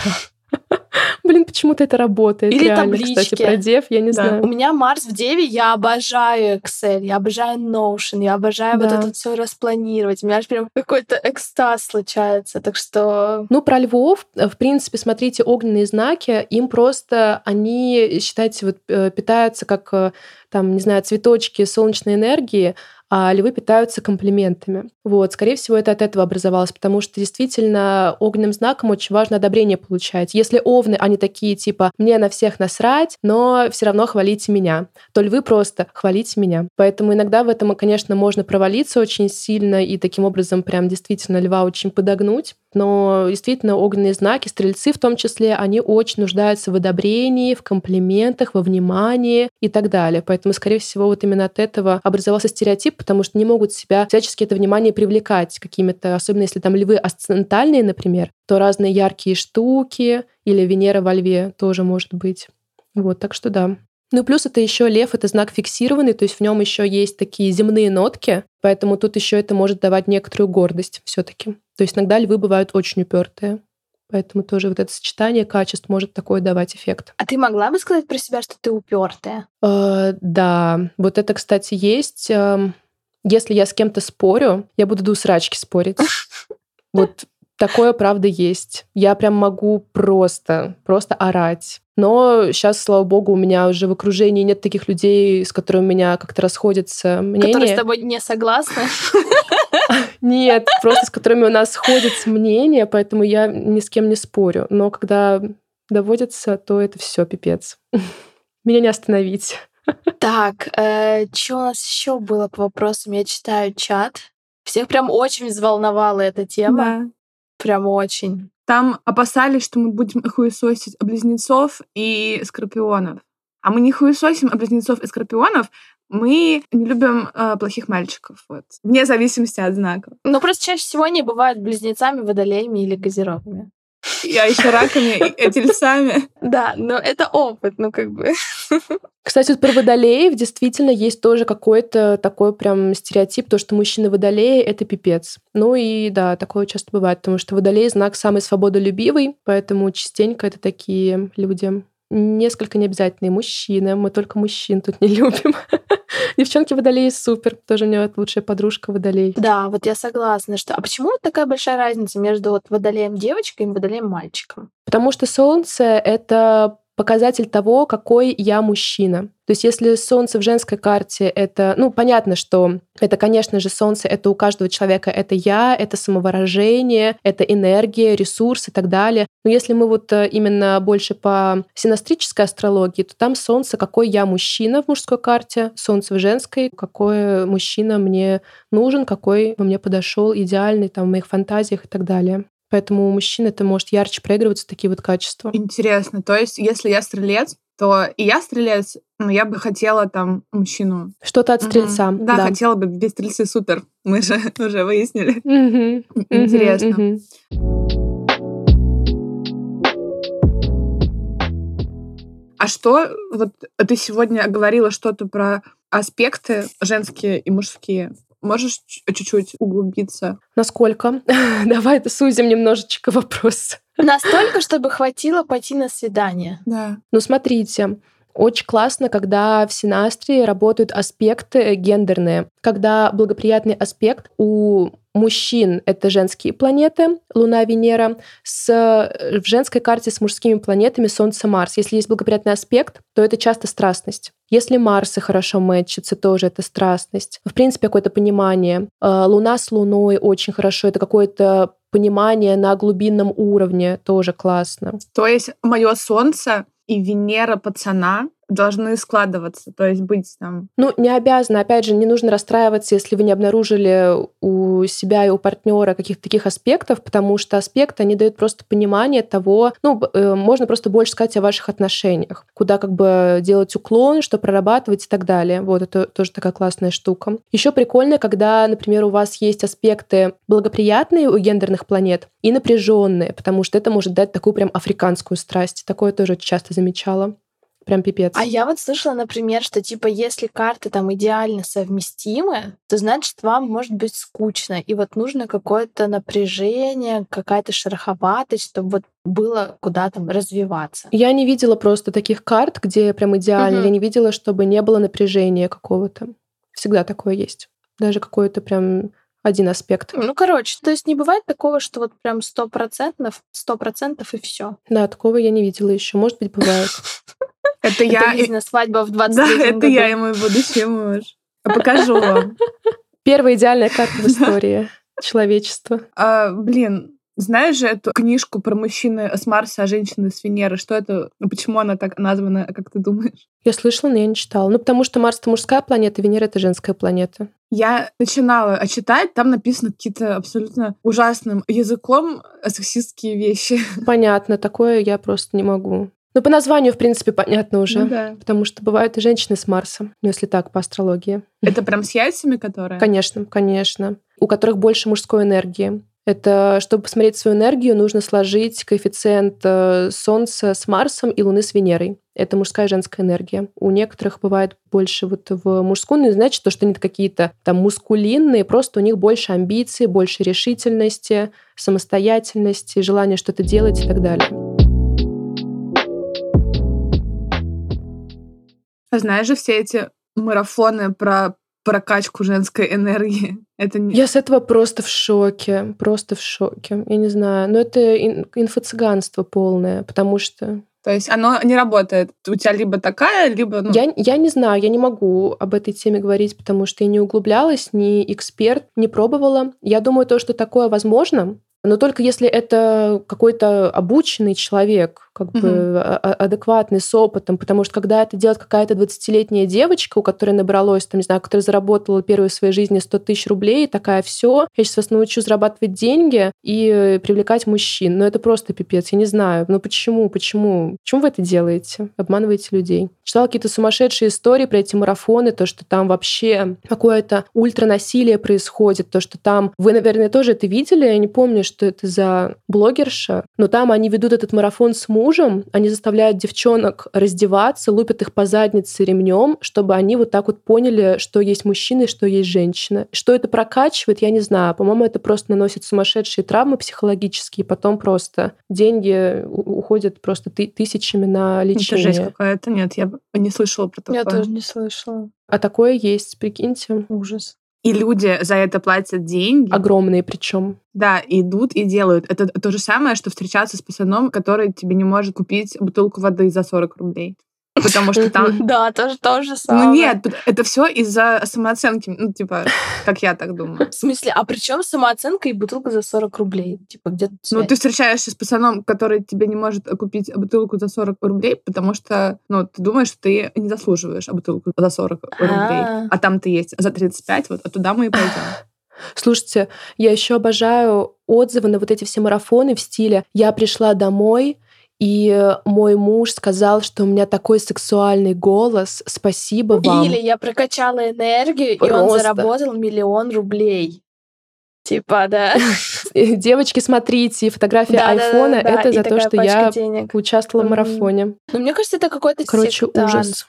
[1.24, 2.54] Блин, почему-то это работает.
[2.54, 3.44] Или реально, Кстати, таблички.
[3.46, 4.14] про дев я не Да.
[4.14, 4.44] знаю.
[4.44, 9.00] У меня Марс в Деве, я обожаю Excel, я обожаю Notion, я обожаю вот Да.
[9.00, 10.24] это все распланировать.
[10.24, 12.62] У меня аж прям какой-то экстаз случается.
[12.62, 18.66] Так что Ну, про львов, э, в принципе, смотрите, огненные знаки, им просто, они, считайте,
[18.68, 20.12] вот э, питаются как, э,
[20.50, 22.76] там, не знаю, цветочки солнечной энергии,
[23.10, 24.90] а львы питаются комплиментами.
[25.04, 29.78] Вот, скорее всего, это от этого образовалось, потому что действительно огненным знаком очень важно одобрение
[29.78, 30.34] получать.
[30.34, 35.22] Если овны, они такие типа «мне на всех насрать, но все равно хвалите меня», то
[35.22, 36.68] львы просто «хвалите меня».
[36.76, 41.64] Поэтому иногда в этом, конечно, можно провалиться очень сильно и таким образом прям действительно льва
[41.64, 42.56] очень подогнуть.
[42.74, 48.54] Но действительно огненные знаки, стрельцы в том числе, они очень нуждаются в одобрении, в комплиментах,
[48.54, 50.22] во внимании и так далее.
[50.22, 54.44] Поэтому, скорее всего, вот именно от этого образовался стереотип, потому что не могут себя всячески
[54.44, 60.62] это внимание привлекать какими-то, особенно если там львы асцендентальные, например, то разные яркие штуки или
[60.62, 62.48] Венера во льве тоже может быть.
[62.96, 63.78] Вот, так что да.
[64.12, 67.52] Ну, плюс это еще лев, это знак фиксированный, то есть в нем еще есть такие
[67.52, 71.58] земные нотки, поэтому тут еще это может давать некоторую гордость все-таки.
[71.76, 73.60] То есть иногда львы бывают очень упертые.
[74.10, 77.14] Поэтому тоже вот это сочетание качеств может такое давать эффект.
[77.18, 79.48] А ты могла бы сказать про себя, что ты упертая?
[79.62, 82.32] Э, да, вот это, кстати, есть.
[82.32, 82.74] Эм,
[83.30, 85.98] если я с кем-то спорю, я буду до усрачки спорить.
[86.94, 87.26] Вот
[87.58, 88.88] такое, правда, есть.
[88.96, 91.82] Я прям могу просто, просто орать.
[91.96, 95.88] Но сейчас, слава богу, у меня уже в окружении нет таких людей, с которыми у
[95.88, 97.54] меня как-то расходятся мнения.
[97.54, 98.84] Которые с тобой не согласны?
[100.22, 104.68] Нет, просто с которыми у нас сходятся мнения, поэтому я ни с кем не спорю.
[104.70, 105.42] Но когда
[105.90, 107.78] доводится, то это все пипец.
[108.64, 109.58] Меня не остановить.
[110.20, 113.14] Так, э, что у нас еще было по вопросам?
[113.14, 114.32] Я читаю чат.
[114.64, 116.78] Всех прям очень взволновала эта тема.
[116.78, 117.06] Да.
[117.58, 118.50] Прям очень.
[118.66, 123.20] Там опасались, что мы будем хуесосить близнецов и скорпионов.
[123.62, 125.70] А мы не хуесосим близнецов и скорпионов,
[126.10, 130.14] мы не любим э, плохих мальчиков, вот, вне зависимости от знаков.
[130.24, 133.72] Ну, просто чаще всего они бывают близнецами, водолеями или газировками.
[134.24, 136.28] Я еще раками и тельцами.
[136.42, 138.34] Да, но это опыт, ну как бы.
[139.24, 144.62] Кстати, вот про водолеев действительно есть тоже какой-то такой прям стереотип, то, что мужчины водолеи—
[144.64, 145.38] это пипец.
[145.54, 150.60] Ну и да, такое часто бывает, потому что водолей— знак самый свободолюбивый, поэтому частенько это
[150.60, 153.96] такие люди несколько необязательные мужчины.
[153.96, 155.56] Мы только мужчин тут не любим.
[156.38, 157.56] Девчонки водолеи супер.
[157.68, 159.34] Тоже у меня лучшая подружка водолей.
[159.36, 160.76] Да, вот я согласна, что...
[160.76, 164.72] А почему такая большая разница между вот водолеем девочкой и водолеем мальчиком?
[164.86, 169.30] Потому что солнце— это показатель того, какой я мужчина.
[169.46, 174.10] То есть если солнце в женской карте это, ну, понятно, что это, конечно же, солнце,
[174.10, 179.28] это у каждого человека, это я, это самовыражение, это энергия, ресурс и так далее.
[179.46, 184.26] Но если мы вот э, именно больше по синастрической астрологии, то там солнце, какой я
[184.26, 190.90] мужчина в мужской карте, солнце в женской, какой мужчина мне нужен, какой мне подошел идеальный
[190.90, 192.46] там в моих фантазиях и так далее.
[192.70, 195.52] Поэтому у мужчин это может ярче проигрываться, такие вот качества.
[195.54, 196.22] Интересно.
[196.22, 201.14] То есть, если я стрелец, то и я стрелец, но я бы хотела там мужчину.
[201.22, 202.10] Что-то от стрельца.
[202.10, 202.26] Угу.
[202.26, 202.88] Да, да, хотела бы.
[202.88, 203.84] Без стрельцы супер.
[204.04, 205.40] Мы же уже выяснили.
[205.44, 206.26] Угу.
[206.30, 206.90] Интересно.
[206.90, 207.22] Угу.
[212.60, 218.14] А что, вот ты сегодня говорила что-то про аспекты женские и мужские.
[218.48, 220.40] Можешь чуть-чуть углубиться?
[220.56, 221.22] Насколько?
[221.66, 223.78] Давай сузим немножечко вопрос.
[223.98, 226.60] Настолько, чтобы хватило пойти на свидание.
[226.66, 226.98] Да.
[227.12, 227.98] Ну, смотрите,
[228.34, 236.54] очень классно, когда в Синастрии работают аспекты гендерные, когда благоприятный аспект у мужчин— это женские
[236.54, 241.78] планеты, Луна, Венера, с, в женской карте с мужскими планетами Солнце, Марс.
[241.78, 244.32] Если есть благоприятный аспект, то это часто страстность.
[244.50, 247.42] Если Марсы хорошо мэтчатся, тоже это страстность.
[247.46, 248.88] В принципе, какое-то понимание.
[249.02, 250.88] Э, Луна с Луной очень хорошо.
[250.88, 255.00] Это какое-то понимание на глубинном уровне, тоже классно.
[255.14, 260.70] То есть мое Солнце и Венера пацана должны складываться, то есть быть там.
[260.78, 261.60] Ну, не обязано.
[261.60, 266.24] Опять же, не нужно расстраиваться, если вы не обнаружили у себя и у партнера каких-то
[266.24, 271.12] таких аспектов, потому что аспекты, они дают просто понимание того, ну, э, можно просто больше
[271.12, 275.62] сказать о ваших отношениях, куда как бы делать уклон, что прорабатывать и так далее.
[275.62, 277.38] Вот, это тоже такая классная штука.
[277.52, 283.64] Еще прикольно, когда, например, у вас есть аспекты благоприятные у гендерных планет и напряженные, потому
[283.64, 285.84] что это может дать такую прям африканскую страсть.
[285.86, 287.36] Такое тоже часто замечала
[287.88, 288.34] прям пипец.
[288.36, 293.68] А я вот слышала, например, что типа если карты там идеально совместимы, то значит вам
[293.68, 300.30] может быть скучно, и вот нужно какое-то напряжение, какая-то шероховатость, чтобы вот было куда там
[300.30, 301.08] развиваться.
[301.12, 303.80] Я не видела просто таких карт, где прям идеально.
[303.80, 303.86] Угу.
[303.86, 306.28] Я не видела, чтобы не было напряжения какого-то.
[306.74, 307.70] Всегда такое есть.
[308.00, 309.12] Даже какое-то прям
[309.48, 310.14] один аспект.
[310.14, 314.40] Ну, короче, то есть не бывает такого, что вот прям сто процентов, сто процентов и
[314.40, 314.78] все.
[314.90, 316.18] Да, такого я не видела еще.
[316.18, 316.90] Может быть, бывает.
[317.82, 318.34] Это я...
[318.36, 321.24] Это свадьба в 23 Да, это я и мой будущий муж.
[321.64, 322.58] Покажу вам.
[323.24, 324.90] Первая идеальная карта в истории
[325.22, 326.02] человечества.
[326.16, 330.76] А, блин, знаешь же эту книжку про мужчины с Марса, а женщины с Венеры?
[330.78, 331.30] Что это?
[331.40, 333.48] Ну, почему она так названа, как ты думаешь?
[333.64, 334.70] Я слышала, но я не читала.
[334.70, 337.48] Ну, потому что Марс— это мужская планета, Венера— это женская планета.
[337.70, 343.80] Я начинала читать, там написано какие-то абсолютно ужасным языком сексистские вещи.
[344.06, 346.12] Понятно, такое я просто не могу.
[346.34, 348.02] Ну, по названию, в принципе, понятно уже.
[348.02, 348.36] Ну да.
[348.40, 351.42] Потому что бывают и женщины с Марсом, ну, если так, по астрологии.
[351.64, 353.00] Это прям с яйцами, которые?
[353.00, 354.18] Конечно, конечно.
[354.40, 356.04] У которых больше мужской энергии.
[356.28, 361.74] Это, чтобы посмотреть свою энергию, нужно сложить коэффициент э, Солнца с Марсом и Луны с
[361.74, 362.20] Венерой.
[362.36, 363.70] Это мужская и женская энергия.
[363.80, 368.66] У некоторых бывает больше вот в мужскую, но значит, то, что они какие-то там мускулинные,
[368.66, 374.50] просто у них больше амбиций, больше решительности, самостоятельности, желания что-то делать и так далее.
[379.14, 381.56] Знаешь же все эти марафоны про
[381.88, 383.58] прокачку женской энергии.
[383.78, 384.14] Это не...
[384.14, 387.06] Я с этого просто в шоке, просто в шоке.
[387.08, 390.82] Я не знаю, но это инфо-цыганство полное, потому что...
[391.04, 392.32] То есть оно не работает.
[392.46, 393.82] У тебя либо такая, либо...
[393.82, 393.92] Ну...
[393.94, 397.22] Я, я не знаю, я не могу об этой теме говорить, потому что я не
[397.22, 399.72] углублялась, не эксперт, не пробовала.
[399.82, 401.58] Я думаю, то, что такое возможно,
[401.88, 405.60] но только если это какой-то обученный человек, как угу.
[405.60, 411.06] бы адекватный, с опытом, потому что когда это делает какая-то 20-летняя девочка, у которой набралось,
[411.06, 414.84] там, не знаю, которая заработала первую в своей жизни 100 тысяч рублей, такая, все, я
[414.84, 418.18] сейчас вас научу зарабатывать деньги и привлекать мужчин.
[418.18, 419.66] Но это просто пипец, я не знаю.
[419.68, 420.98] Ну почему, почему?
[421.04, 422.10] Почему вы это делаете?
[422.18, 423.10] Обманываете людей?
[423.24, 429.20] Читала какие-то сумасшедшие истории про эти марафоны, то, что там вообще какое-то ультранасилие происходит, то,
[429.20, 429.74] что там...
[429.78, 434.10] Вы, наверное, тоже это видели, я не помню, что это за блогерша, но там они
[434.10, 439.58] ведут этот марафон с мужем, мужем, они заставляют девчонок раздеваться, лупят их по заднице ремнем,
[439.62, 443.08] чтобы они вот так вот поняли, что есть мужчина и что есть женщина.
[443.12, 444.76] Что это прокачивает, я не знаю.
[444.76, 451.64] По-моему, это просто наносит сумасшедшие травмы психологические, потом просто деньги уходят просто ты тысячами на
[451.64, 452.10] лечение.
[452.10, 452.72] Это жесть какая-то.
[452.72, 454.20] Нет, я не слышала про такое.
[454.20, 455.30] Я тоже не слышала.
[455.48, 457.06] А такое есть, прикиньте.
[457.10, 457.58] Ужас.
[457.88, 459.72] И люди за это платят деньги.
[459.72, 460.80] Огромные причем.
[460.94, 462.26] Да, идут и делают.
[462.30, 466.50] Это то же самое, что встречаться с пацаном, который тебе не может купить бутылку воды
[466.50, 467.38] за 40 рублей.
[467.84, 468.58] Потому что там...
[468.68, 469.88] Да, тоже то же самое.
[469.88, 472.10] Ну нет, это все из-за самооценки.
[472.10, 472.66] Ну, типа,
[473.06, 473.90] как я так думаю.
[473.90, 476.80] В смысле, а при чем самооценка и бутылка за 40 рублей?
[476.90, 481.18] Типа, где Ну, ты встречаешься с пацаном, который тебе не может купить бутылку за 40
[481.22, 485.48] рублей, потому что, ну, ты думаешь, что ты не заслуживаешь бутылку за 40 рублей.
[485.50, 488.32] А, а там ты есть за 35, вот, а туда мы и пойдем.
[489.16, 489.68] Слушайте,
[489.98, 494.58] я еще обожаю отзывы на вот эти все марафоны в стиле «Я пришла домой,
[495.00, 499.04] и мой муж сказал, что у меня такой сексуальный голос.
[499.06, 500.04] Спасибо вам.
[500.04, 501.96] Или я прокачала энергию, Просто.
[501.96, 504.02] и он заработал миллион рублей.
[504.84, 505.54] Типа, да.
[506.16, 510.16] Девочки, смотрите, фотография да, айфона да, да, это за то, что я денег.
[510.16, 511.36] участвовала в марафоне.
[511.52, 513.46] Ну, мне кажется, это какое-то Короче, ужас.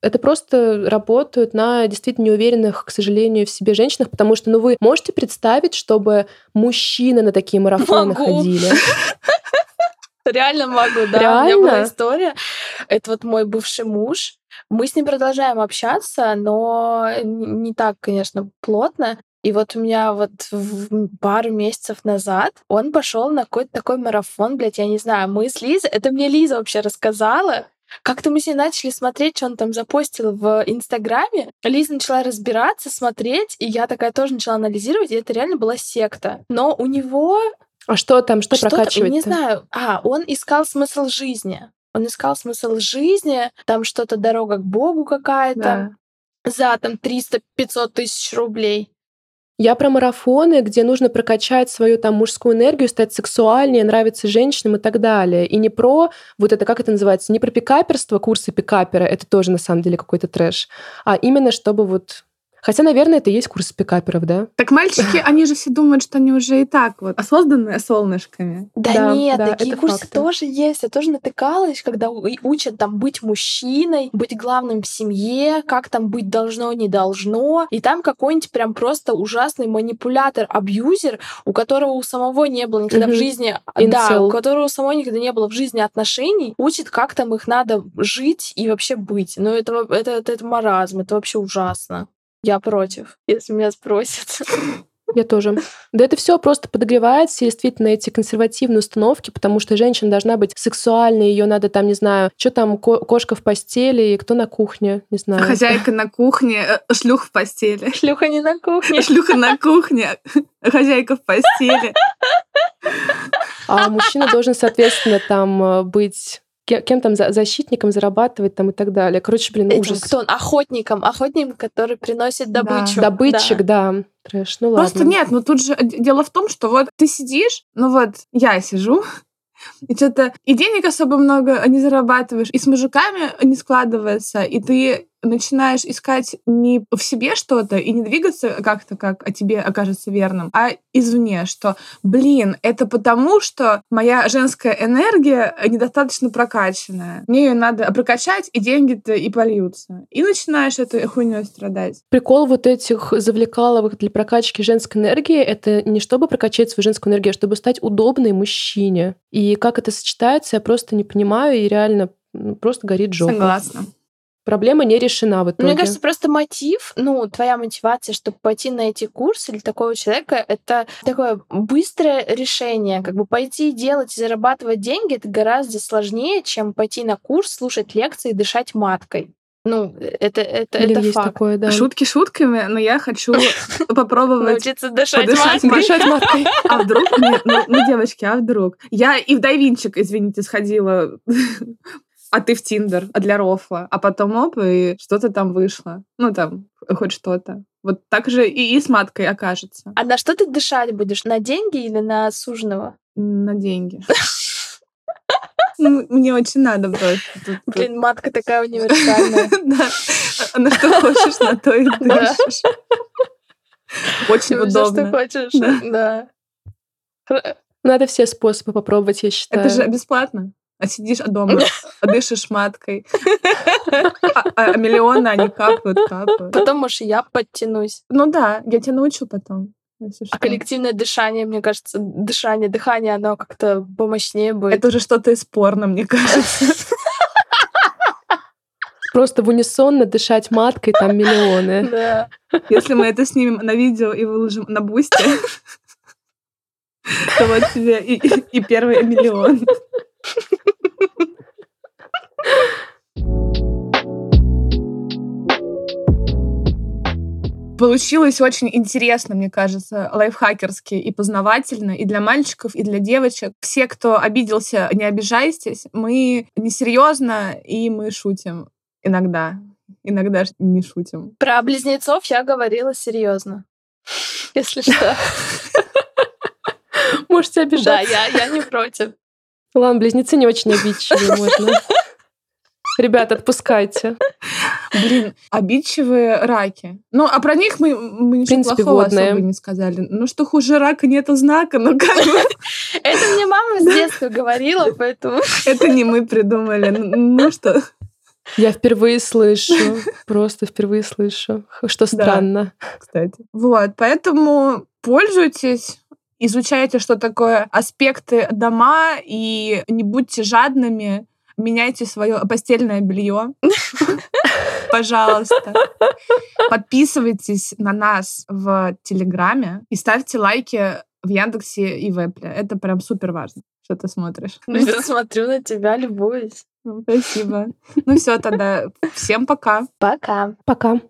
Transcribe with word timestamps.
Это 0.00 0.18
просто 0.18 0.88
работают 0.88 1.54
на 1.54 1.86
действительно 1.88 2.26
неуверенных, 2.26 2.84
к 2.84 2.90
сожалению, 2.90 3.46
в 3.46 3.50
себе 3.50 3.74
женщинах, 3.74 4.10
потому 4.10 4.36
что, 4.36 4.48
ну, 4.48 4.60
вы 4.60 4.76
можете 4.80 5.12
представить, 5.12 5.74
чтобы 5.74 6.28
мужчины 6.54 7.20
на 7.20 7.32
такие 7.32 7.60
марафоны 7.60 8.14
Могу. 8.14 8.38
ходили? 8.38 8.70
Реально 10.32 10.66
могу, 10.66 11.06
да. 11.12 11.18
Реально? 11.18 11.40
У 11.40 11.44
меня 11.44 11.56
была 11.58 11.84
история. 11.84 12.34
Это 12.88 13.10
вот 13.10 13.24
мой 13.24 13.44
бывший 13.44 13.84
муж. 13.84 14.36
Мы 14.70 14.86
с 14.86 14.96
ним 14.96 15.06
продолжаем 15.06 15.60
общаться, 15.60 16.34
но 16.34 17.08
не 17.22 17.74
так, 17.74 17.96
конечно, 18.00 18.48
плотно. 18.60 19.18
И 19.42 19.52
вот 19.52 19.76
у 19.76 19.80
меня 19.80 20.12
вот 20.12 20.30
пару 21.20 21.52
месяцев 21.52 22.04
назад 22.04 22.52
он 22.68 22.90
пошел 22.92 23.30
на 23.30 23.44
какой-то 23.44 23.70
такой 23.72 23.96
марафон, 23.96 24.56
блядь, 24.56 24.78
я 24.78 24.86
не 24.86 24.98
знаю, 24.98 25.30
мы 25.30 25.48
с 25.48 25.62
Лизой, 25.62 25.90
это 25.90 26.10
мне 26.10 26.28
Лиза 26.28 26.56
вообще 26.56 26.80
рассказала, 26.80 27.66
как-то 28.02 28.30
мы 28.30 28.40
с 28.40 28.46
ней 28.46 28.54
начали 28.54 28.90
смотреть, 28.90 29.36
что 29.36 29.46
он 29.46 29.56
там 29.56 29.72
запостил 29.72 30.32
в 30.32 30.62
Инстаграме. 30.66 31.50
Лиза 31.62 31.94
начала 31.94 32.22
разбираться, 32.22 32.90
смотреть, 32.90 33.56
и 33.58 33.66
я 33.66 33.86
такая 33.86 34.12
тоже 34.12 34.34
начала 34.34 34.56
анализировать, 34.56 35.10
и 35.10 35.16
это 35.16 35.32
реально 35.32 35.56
была 35.56 35.76
секта. 35.76 36.44
Но 36.48 36.74
у 36.74 36.86
него 36.86 37.40
а 37.88 37.96
что 37.96 38.20
там, 38.20 38.42
что, 38.42 38.56
что 38.56 38.68
прокачивать? 38.68 39.10
Не 39.10 39.22
знаю. 39.22 39.66
А, 39.70 40.02
он 40.04 40.22
искал 40.26 40.66
смысл 40.66 41.08
жизни. 41.08 41.70
Он 41.94 42.06
искал 42.06 42.36
смысл 42.36 42.76
жизни, 42.78 43.50
там 43.64 43.82
что-то 43.82 44.18
дорога 44.18 44.58
к 44.58 44.62
Богу 44.62 45.06
какая-то 45.06 45.60
да. 45.60 45.90
за 46.44 46.76
там 46.76 46.92
300-500 46.92 47.88
тысяч 47.94 48.34
рублей. 48.34 48.92
Я 49.60 49.74
про 49.74 49.88
марафоны, 49.90 50.60
где 50.60 50.84
нужно 50.84 51.08
прокачать 51.08 51.70
свою 51.70 51.98
там 51.98 52.14
мужскую 52.14 52.54
энергию, 52.54 52.88
стать 52.90 53.12
сексуальнее, 53.12 53.82
нравиться 53.82 54.28
женщинам 54.28 54.76
и 54.76 54.78
так 54.78 55.00
далее. 55.00 55.46
И 55.46 55.56
не 55.56 55.70
про 55.70 56.10
вот 56.38 56.52
это, 56.52 56.64
как 56.66 56.78
это 56.78 56.92
называется, 56.92 57.32
не 57.32 57.40
про 57.40 57.50
пикаперство, 57.50 58.18
курсы 58.18 58.52
пикапера, 58.52 59.04
это 59.04 59.26
тоже 59.26 59.50
на 59.50 59.58
самом 59.58 59.82
деле 59.82 59.96
какой-то 59.96 60.28
трэш, 60.28 60.68
а 61.04 61.16
именно 61.16 61.50
чтобы 61.50 61.86
вот 61.86 62.24
Хотя, 62.62 62.82
наверное, 62.82 63.18
это 63.18 63.30
и 63.30 63.34
есть 63.34 63.48
курс 63.48 63.72
пикаперов, 63.72 64.24
да? 64.24 64.48
Так 64.56 64.70
мальчики, 64.70 65.22
они 65.24 65.46
же 65.46 65.54
все 65.54 65.70
думают, 65.70 66.02
что 66.02 66.18
они 66.18 66.32
уже 66.32 66.62
и 66.62 66.64
так 66.64 67.00
вот 67.00 67.18
созданные 67.28 67.78
солнышками. 67.78 68.70
Да, 68.74 68.92
да 68.92 69.14
нет, 69.14 69.38
да, 69.38 69.54
такие 69.54 69.76
курсы 69.76 69.98
факты. 69.98 70.18
тоже 70.18 70.44
есть. 70.44 70.82
Я 70.82 70.88
тоже 70.88 71.10
натыкалась, 71.10 71.82
когда 71.82 72.10
учат 72.10 72.78
там 72.78 72.98
быть 72.98 73.22
мужчиной, 73.22 74.10
быть 74.12 74.36
главным 74.36 74.82
в 74.82 74.86
семье, 74.86 75.62
как 75.62 75.88
там 75.88 76.08
быть 76.08 76.28
должно, 76.28 76.72
не 76.72 76.88
должно. 76.88 77.66
И 77.70 77.80
там 77.80 78.02
какой-нибудь 78.02 78.50
прям 78.50 78.74
просто 78.74 79.14
ужасный 79.14 79.66
манипулятор, 79.66 80.46
абьюзер, 80.48 81.18
у 81.44 81.52
которого 81.52 81.92
у 81.92 82.02
самого 82.02 82.46
не 82.46 82.66
было 82.66 82.84
никогда 82.84 83.06
mm-hmm. 83.06 83.12
в 83.12 83.14
жизни... 83.14 83.58
Incel. 83.76 83.90
Да, 83.90 84.22
у 84.22 84.30
которого 84.30 84.64
у 84.64 84.68
самого 84.68 84.92
никогда 84.92 85.18
не 85.20 85.32
было 85.32 85.48
в 85.48 85.52
жизни 85.52 85.80
отношений, 85.80 86.54
учит, 86.56 86.90
как 86.90 87.14
там 87.14 87.34
их 87.34 87.46
надо 87.46 87.84
жить 87.96 88.52
и 88.56 88.68
вообще 88.68 88.96
быть. 88.96 89.34
Ну, 89.36 89.50
это, 89.50 89.86
это, 89.90 90.10
это, 90.10 90.32
это 90.32 90.46
маразм, 90.46 91.00
это 91.00 91.14
вообще 91.14 91.38
ужасно. 91.38 92.08
Я 92.42 92.60
против, 92.60 93.18
если 93.26 93.52
меня 93.52 93.70
спросят. 93.70 94.40
Я 95.14 95.24
тоже. 95.24 95.56
Да 95.92 96.04
это 96.04 96.16
все 96.16 96.38
просто 96.38 96.68
подогревается, 96.68 97.46
действительно, 97.46 97.88
эти 97.88 98.10
консервативные 98.10 98.80
установки, 98.80 99.30
потому 99.30 99.58
что 99.58 99.74
женщина 99.74 100.10
должна 100.10 100.36
быть 100.36 100.52
сексуальной, 100.54 101.30
ее 101.30 101.46
надо 101.46 101.70
там, 101.70 101.86
не 101.86 101.94
знаю, 101.94 102.30
что 102.36 102.50
там, 102.50 102.76
ко- 102.76 102.98
кошка 102.98 103.34
в 103.34 103.42
постели, 103.42 104.02
и 104.02 104.16
кто 104.18 104.34
на 104.34 104.46
кухне, 104.46 105.02
не 105.10 105.16
знаю. 105.16 105.44
Хозяйка 105.46 105.92
на 105.92 106.10
кухне, 106.10 106.62
э, 106.62 106.94
шлюх 106.94 107.24
в 107.24 107.32
постели. 107.32 107.90
Шлюха 107.94 108.28
не 108.28 108.42
на 108.42 108.58
кухне. 108.58 109.00
Шлюха 109.00 109.34
на 109.34 109.56
кухне, 109.56 110.18
хозяйка 110.62 111.16
в 111.16 111.24
постели. 111.24 111.94
А 113.66 113.88
мужчина 113.88 114.28
должен, 114.30 114.54
соответственно, 114.54 115.20
там 115.26 115.62
э, 115.62 115.82
быть 115.84 116.42
кем 116.68 117.00
там 117.00 117.16
за- 117.16 117.32
защитником 117.32 117.90
зарабатывать 117.92 118.54
там 118.54 118.70
и 118.70 118.72
так 118.72 118.92
далее. 118.92 119.20
Короче, 119.20 119.52
блин, 119.52 119.68
Этим, 119.70 119.80
ужас. 119.80 120.00
кто 120.00 120.18
он? 120.18 120.24
Охотником. 120.28 121.04
Охотником, 121.04 121.54
который 121.56 121.96
приносит 121.96 122.50
Да. 122.52 122.62
добычу. 122.62 123.00
Добытчик, 123.00 123.62
да. 123.62 123.94
Трэш. 124.28 124.60
Ну 124.60 124.74
Просто 124.74 124.98
ладно. 124.98 125.10
нет, 125.10 125.30
ну 125.30 125.42
тут 125.42 125.62
же 125.62 125.74
д- 125.74 125.98
дело 125.98 126.22
в 126.22 126.30
том, 126.30 126.48
что 126.48 126.68
вот 126.68 126.88
ты 126.96 127.06
сидишь, 127.06 127.64
ну 127.74 127.90
вот 127.90 128.10
я 128.32 128.60
сижу, 128.60 129.02
и 129.88 129.94
что-то 129.94 130.32
и 130.44 130.54
денег 130.54 130.84
особо 130.84 131.16
много 131.16 131.62
не 131.66 131.80
зарабатываешь, 131.80 132.50
и 132.52 132.58
с 132.58 132.66
мужиками 132.66 133.30
не 133.44 133.56
складывается, 133.56 134.42
и 134.42 134.60
ты 134.60 135.08
начинаешь 135.22 135.84
искать 135.84 136.36
не 136.46 136.84
в 136.94 137.02
себе 137.02 137.34
что-то 137.34 137.76
и 137.76 137.92
не 137.92 138.02
двигаться 138.02 138.50
как-то, 138.62 138.96
как 138.96 139.26
о 139.26 139.32
тебе 139.32 139.60
окажется 139.60 140.10
верным, 140.10 140.50
а 140.52 140.70
извне, 140.92 141.46
что, 141.46 141.76
блин, 142.02 142.56
это 142.62 142.86
потому, 142.86 143.40
что 143.40 143.82
моя 143.90 144.28
женская 144.28 144.76
энергия 144.80 145.54
недостаточно 145.66 146.30
прокачанная. 146.30 147.24
Мне 147.26 147.46
ее 147.46 147.54
надо 147.54 147.90
прокачать, 147.92 148.50
и 148.52 148.60
деньги-то 148.60 149.14
и 149.14 149.28
польются. 149.30 150.06
И 150.10 150.22
начинаешь 150.22 150.78
этой 150.78 151.06
хуйней 151.06 151.44
страдать. 151.44 152.02
Прикол 152.10 152.46
вот 152.46 152.66
этих 152.66 153.12
завлекаловых 153.16 153.98
для 153.98 154.10
прокачки 154.10 154.62
женской 154.62 155.00
энергии— 155.00 155.38
это 155.38 155.82
не 155.82 156.00
чтобы 156.00 156.28
прокачать 156.28 156.70
свою 156.70 156.84
женскую 156.84 157.12
энергию, 157.12 157.30
а 157.30 157.34
чтобы 157.34 157.56
стать 157.56 157.82
удобной 157.82 158.32
мужчине. 158.32 159.16
И 159.30 159.56
как 159.56 159.78
это 159.78 159.90
сочетается, 159.90 160.56
я 160.56 160.60
просто 160.60 160.94
не 160.94 161.04
понимаю, 161.04 161.58
и 161.58 161.68
реально 161.68 162.10
просто 162.60 162.86
горит 162.86 163.12
жопа. 163.12 163.32
Согласна. 163.32 163.80
Проблема 164.48 164.86
не 164.86 164.98
решена 164.98 165.44
в 165.44 165.50
итоге. 165.50 165.68
Мне 165.68 165.76
кажется, 165.76 166.00
просто 166.00 166.30
мотив, 166.30 166.94
ну, 166.96 167.28
твоя 167.28 167.58
мотивация, 167.58 168.14
чтобы 168.14 168.38
пойти 168.40 168.70
на 168.70 168.88
эти 168.88 169.04
курсы 169.04 169.52
для 169.52 169.60
такого 169.60 169.94
человека, 169.94 170.42
это 170.48 170.86
такое 171.04 171.42
быстрое 171.50 172.24
решение. 172.26 173.02
Как 173.02 173.14
бы 173.14 173.26
пойти 173.26 173.72
делать 173.72 174.16
и 174.16 174.20
зарабатывать 174.22 174.80
деньги, 174.80 175.16
это 175.16 175.28
гораздо 175.28 175.78
сложнее, 175.78 176.42
чем 176.42 176.72
пойти 176.72 177.04
на 177.04 177.18
курс, 177.18 177.56
слушать 177.56 177.94
лекции 177.94 178.30
и 178.30 178.32
дышать 178.32 178.74
маткой. 178.74 179.34
Ну, 179.66 179.94
это, 179.98 180.40
это, 180.40 180.78
Блин, 180.78 180.90
это 180.92 181.00
есть 181.00 181.12
факт. 181.12 181.34
такое, 181.34 181.58
да. 181.58 181.70
Шутки 181.70 182.04
шутками, 182.04 182.64
но 182.70 182.78
я 182.78 182.98
хочу 182.98 183.34
попробовать. 183.88 184.64
Научиться 184.64 184.88
дышать 184.88 185.26
подышать 185.26 185.62
маткой. 185.62 185.80
Дышать 185.82 186.06
маткой. 186.06 186.46
А 186.70 186.82
вдруг? 186.82 187.04
Ну, 187.18 187.64
ну, 187.66 187.86
девочки, 187.86 188.24
а 188.24 188.36
вдруг? 188.36 188.78
Я 188.90 189.18
и 189.18 189.36
в 189.36 189.40
дайвинчик, 189.40 189.98
извините, 189.98 190.40
сходила. 190.40 191.18
А 192.30 192.40
ты 192.40 192.54
в 192.54 192.62
Тиндер, 192.62 193.08
а 193.12 193.20
для 193.20 193.36
рофла. 193.38 193.86
А 193.90 193.98
потом 193.98 194.36
оп, 194.36 194.58
и 194.58 194.96
что-то 195.00 195.30
там 195.30 195.52
вышло. 195.52 196.02
Ну, 196.18 196.32
там, 196.34 196.66
хоть 196.96 197.12
что-то. 197.12 197.64
Вот 197.82 198.02
так 198.08 198.28
же 198.28 198.46
и, 198.48 198.74
и 198.76 198.80
с 198.80 198.88
маткой 198.88 199.26
окажется. 199.28 199.92
А 199.96 200.04
на 200.04 200.18
что 200.18 200.34
ты 200.34 200.46
дышать 200.46 200.92
будешь? 200.92 201.24
На 201.24 201.38
деньги 201.38 201.84
или 201.84 202.00
на 202.00 202.30
суженого? 202.30 202.96
На 203.16 203.54
деньги. 203.54 204.00
Ну, 205.80 206.04
Мне 206.08 206.34
очень 206.34 206.62
надо 206.62 206.88
просто. 206.90 207.60
Блин, 207.66 208.00
матка 208.00 208.32
такая 208.32 208.64
универсальная. 208.64 209.48
Да. 209.64 209.88
А 210.54 210.58
На 210.58 210.70
что 210.72 210.90
хочешь, 211.00 211.38
на 211.38 211.56
то 211.56 211.72
и 211.72 211.84
дышишь. 212.00 212.62
Очень 214.28 214.56
Всё, 214.56 214.70
что 214.70 214.84
удобно. 214.86 215.10
хочешь. 215.10 215.52
Да. 215.52 216.28
Да. 217.28 217.56
Надо 217.84 218.06
все 218.06 218.26
способы 218.26 218.72
попробовать, 218.72 219.22
я 219.22 219.30
считаю. 219.30 219.64
Это 219.64 219.72
же 219.74 219.86
бесплатно. 219.86 220.52
А 220.78 220.86
сидишь 220.86 221.20
а 221.20 221.28
дома, 221.28 221.60
а 222.00 222.06
дышишь 222.06 222.50
маткой. 222.50 223.04
А, 223.92 224.52
а 224.54 224.76
миллионы 224.76 225.26
они 225.28 225.48
капают, 225.48 225.98
капают. 226.08 226.52
Потом, 226.52 226.78
может, 226.78 227.00
я 227.00 227.22
подтянусь. 227.22 228.04
Ну 228.08 228.26
да, 228.26 228.62
я 228.64 228.80
тебя 228.80 228.94
научу 228.94 229.26
потом. 229.26 229.74
А 230.30 230.38
коллективное 230.38 230.92
дышание, 230.92 231.44
мне 231.44 231.60
кажется, 231.60 231.98
дышание, 231.98 232.68
дыхание, 232.68 233.16
оно 233.16 233.36
как-то 233.36 233.84
помощнее 233.96 234.54
будет. 234.54 234.74
Это 234.74 234.88
уже 234.88 235.00
что-то 235.00 235.32
из 235.32 235.44
порно, 235.44 235.88
мне 235.88 236.06
кажется. 236.06 236.66
Просто 239.12 239.42
в 239.42 239.48
унисон 239.48 239.98
надышать 239.98 240.50
маткой 240.52 240.92
там 240.92 241.16
миллионы. 241.16 241.88
Да. 241.90 242.28
Если 242.70 242.94
мы 242.94 243.06
это 243.06 243.26
снимем 243.26 243.56
на 243.56 243.74
видео 243.74 244.12
и 244.12 244.24
выложим 244.24 244.66
на 244.68 244.80
бусте, 244.80 245.18
то 247.38 247.46
вот 247.46 247.62
тебе 247.74 247.98
и- 248.00 248.16
и 248.52 248.62
первый 248.62 249.02
миллион. 249.02 249.66
Получилось 257.78 258.40
очень 258.40 258.68
интересно, 258.72 259.36
мне 259.36 259.48
кажется, 259.50 260.10
лайфхакерски 260.12 260.94
и 260.94 261.12
познавательно 261.12 261.92
и 261.92 262.04
для 262.04 262.20
мальчиков, 262.20 262.74
и 262.74 262.82
для 262.82 262.98
девочек. 262.98 263.52
Все, 263.60 263.86
кто 263.86 264.18
обиделся, 264.18 264.88
не 264.92 265.04
обижайтесь. 265.04 265.84
Мы 265.92 266.48
несерьезно, 266.56 267.52
и 267.64 267.88
мы 267.88 268.10
шутим 268.10 268.68
иногда. 269.04 269.60
Иногда 270.02 270.42
не 270.58 270.82
шутим. 270.82 271.36
Про 271.38 271.62
близнецов 271.62 272.24
я 272.24 272.42
говорила 272.42 272.92
серьезно. 272.94 273.64
Если 274.54 274.80
что. 274.80 275.16
Можете 277.28 277.60
Да, 277.60 277.66
обижаться. 277.68 278.10
я, 278.12 278.26
я 278.26 278.48
не 278.48 278.60
против. 278.60 279.12
Ладно, 279.74 280.00
близнецы 280.00 280.36
не 280.36 280.46
очень 280.46 280.72
обидчивые, 280.72 281.36
можно. 281.36 281.80
Ребят, 282.98 283.30
отпускайте. 283.30 284.16
Блин, 284.92 285.34
обидчивые 285.50 286.36
раки. 286.38 286.98
Ну, 287.12 287.26
а 287.30 287.38
про 287.40 287.54
них 287.54 287.78
мы, 287.78 287.94
мы 287.94 288.38
ничего 288.38 288.56
принципе, 288.56 288.82
плохого 288.82 289.02
водные. 289.04 289.28
особо 289.28 289.40
не 289.42 289.52
сказали. 289.52 290.06
Ну, 290.10 290.26
что 290.26 290.44
хуже 290.44 290.78
рака 290.78 291.06
нету 291.06 291.36
знака, 291.36 291.78
ну 291.78 291.96
как 291.96 292.16
бы 292.16 292.38
Это 293.04 293.34
мне 293.34 293.46
мама 293.46 293.80
с 293.80 293.84
детства 293.84 294.28
говорила, 294.28 294.90
поэтому... 294.98 295.40
это 295.64 295.86
не 295.88 296.02
мы 296.02 296.26
придумали. 296.26 296.90
Ну, 296.90 297.16
Ну 297.16 297.50
что, 297.52 297.82
Я 298.56 298.72
впервые 298.72 299.20
слышу. 299.20 299.74
Просто 300.26 300.66
впервые 300.66 301.04
слышу. 301.04 301.64
Что 301.86 302.06
Да. 302.06 302.22
странно. 302.24 302.72
кстати. 302.98 303.44
Вот, 303.52 303.90
поэтому 303.96 304.86
пользуйтесь, 305.02 306.00
изучайте, 306.38 306.98
что 306.98 307.16
такое 307.16 307.68
аспекты 307.70 308.48
дома, 308.50 309.16
и 309.24 309.82
не 309.88 310.02
будьте 310.02 310.42
жадными, 310.42 311.26
меняйте 311.56 312.06
свое 312.06 312.40
постельное 312.48 313.00
белье. 313.00 313.54
Пожалуйста. 314.90 315.74
Подписывайтесь 316.70 317.74
на 317.78 317.92
нас 317.92 318.44
в 318.48 318.96
Телеграме 319.02 319.84
и 319.90 319.96
ставьте 319.96 320.38
лайки 320.38 321.02
в 321.22 321.28
Яндексе 321.28 321.98
и 321.98 322.10
в 322.10 322.18
Эпле. 322.18 322.48
Это 322.48 322.78
прям 322.78 323.00
супер 323.00 323.32
важно, 323.32 323.62
что 323.82 323.96
ты 323.96 324.08
смотришь. 324.08 324.60
Я 324.66 325.02
смотрю 325.02 325.46
на 325.46 325.62
тебя, 325.62 325.96
любуюсь. 325.96 326.64
Ну, 326.84 327.02
Спасибо. 327.02 327.66
Ну 328.06 328.16
все 328.16 328.38
тогда. 328.38 328.84
Всем 329.12 329.46
пока. 329.46 329.86
Пока. 329.98 330.54
Пока. 330.64 331.00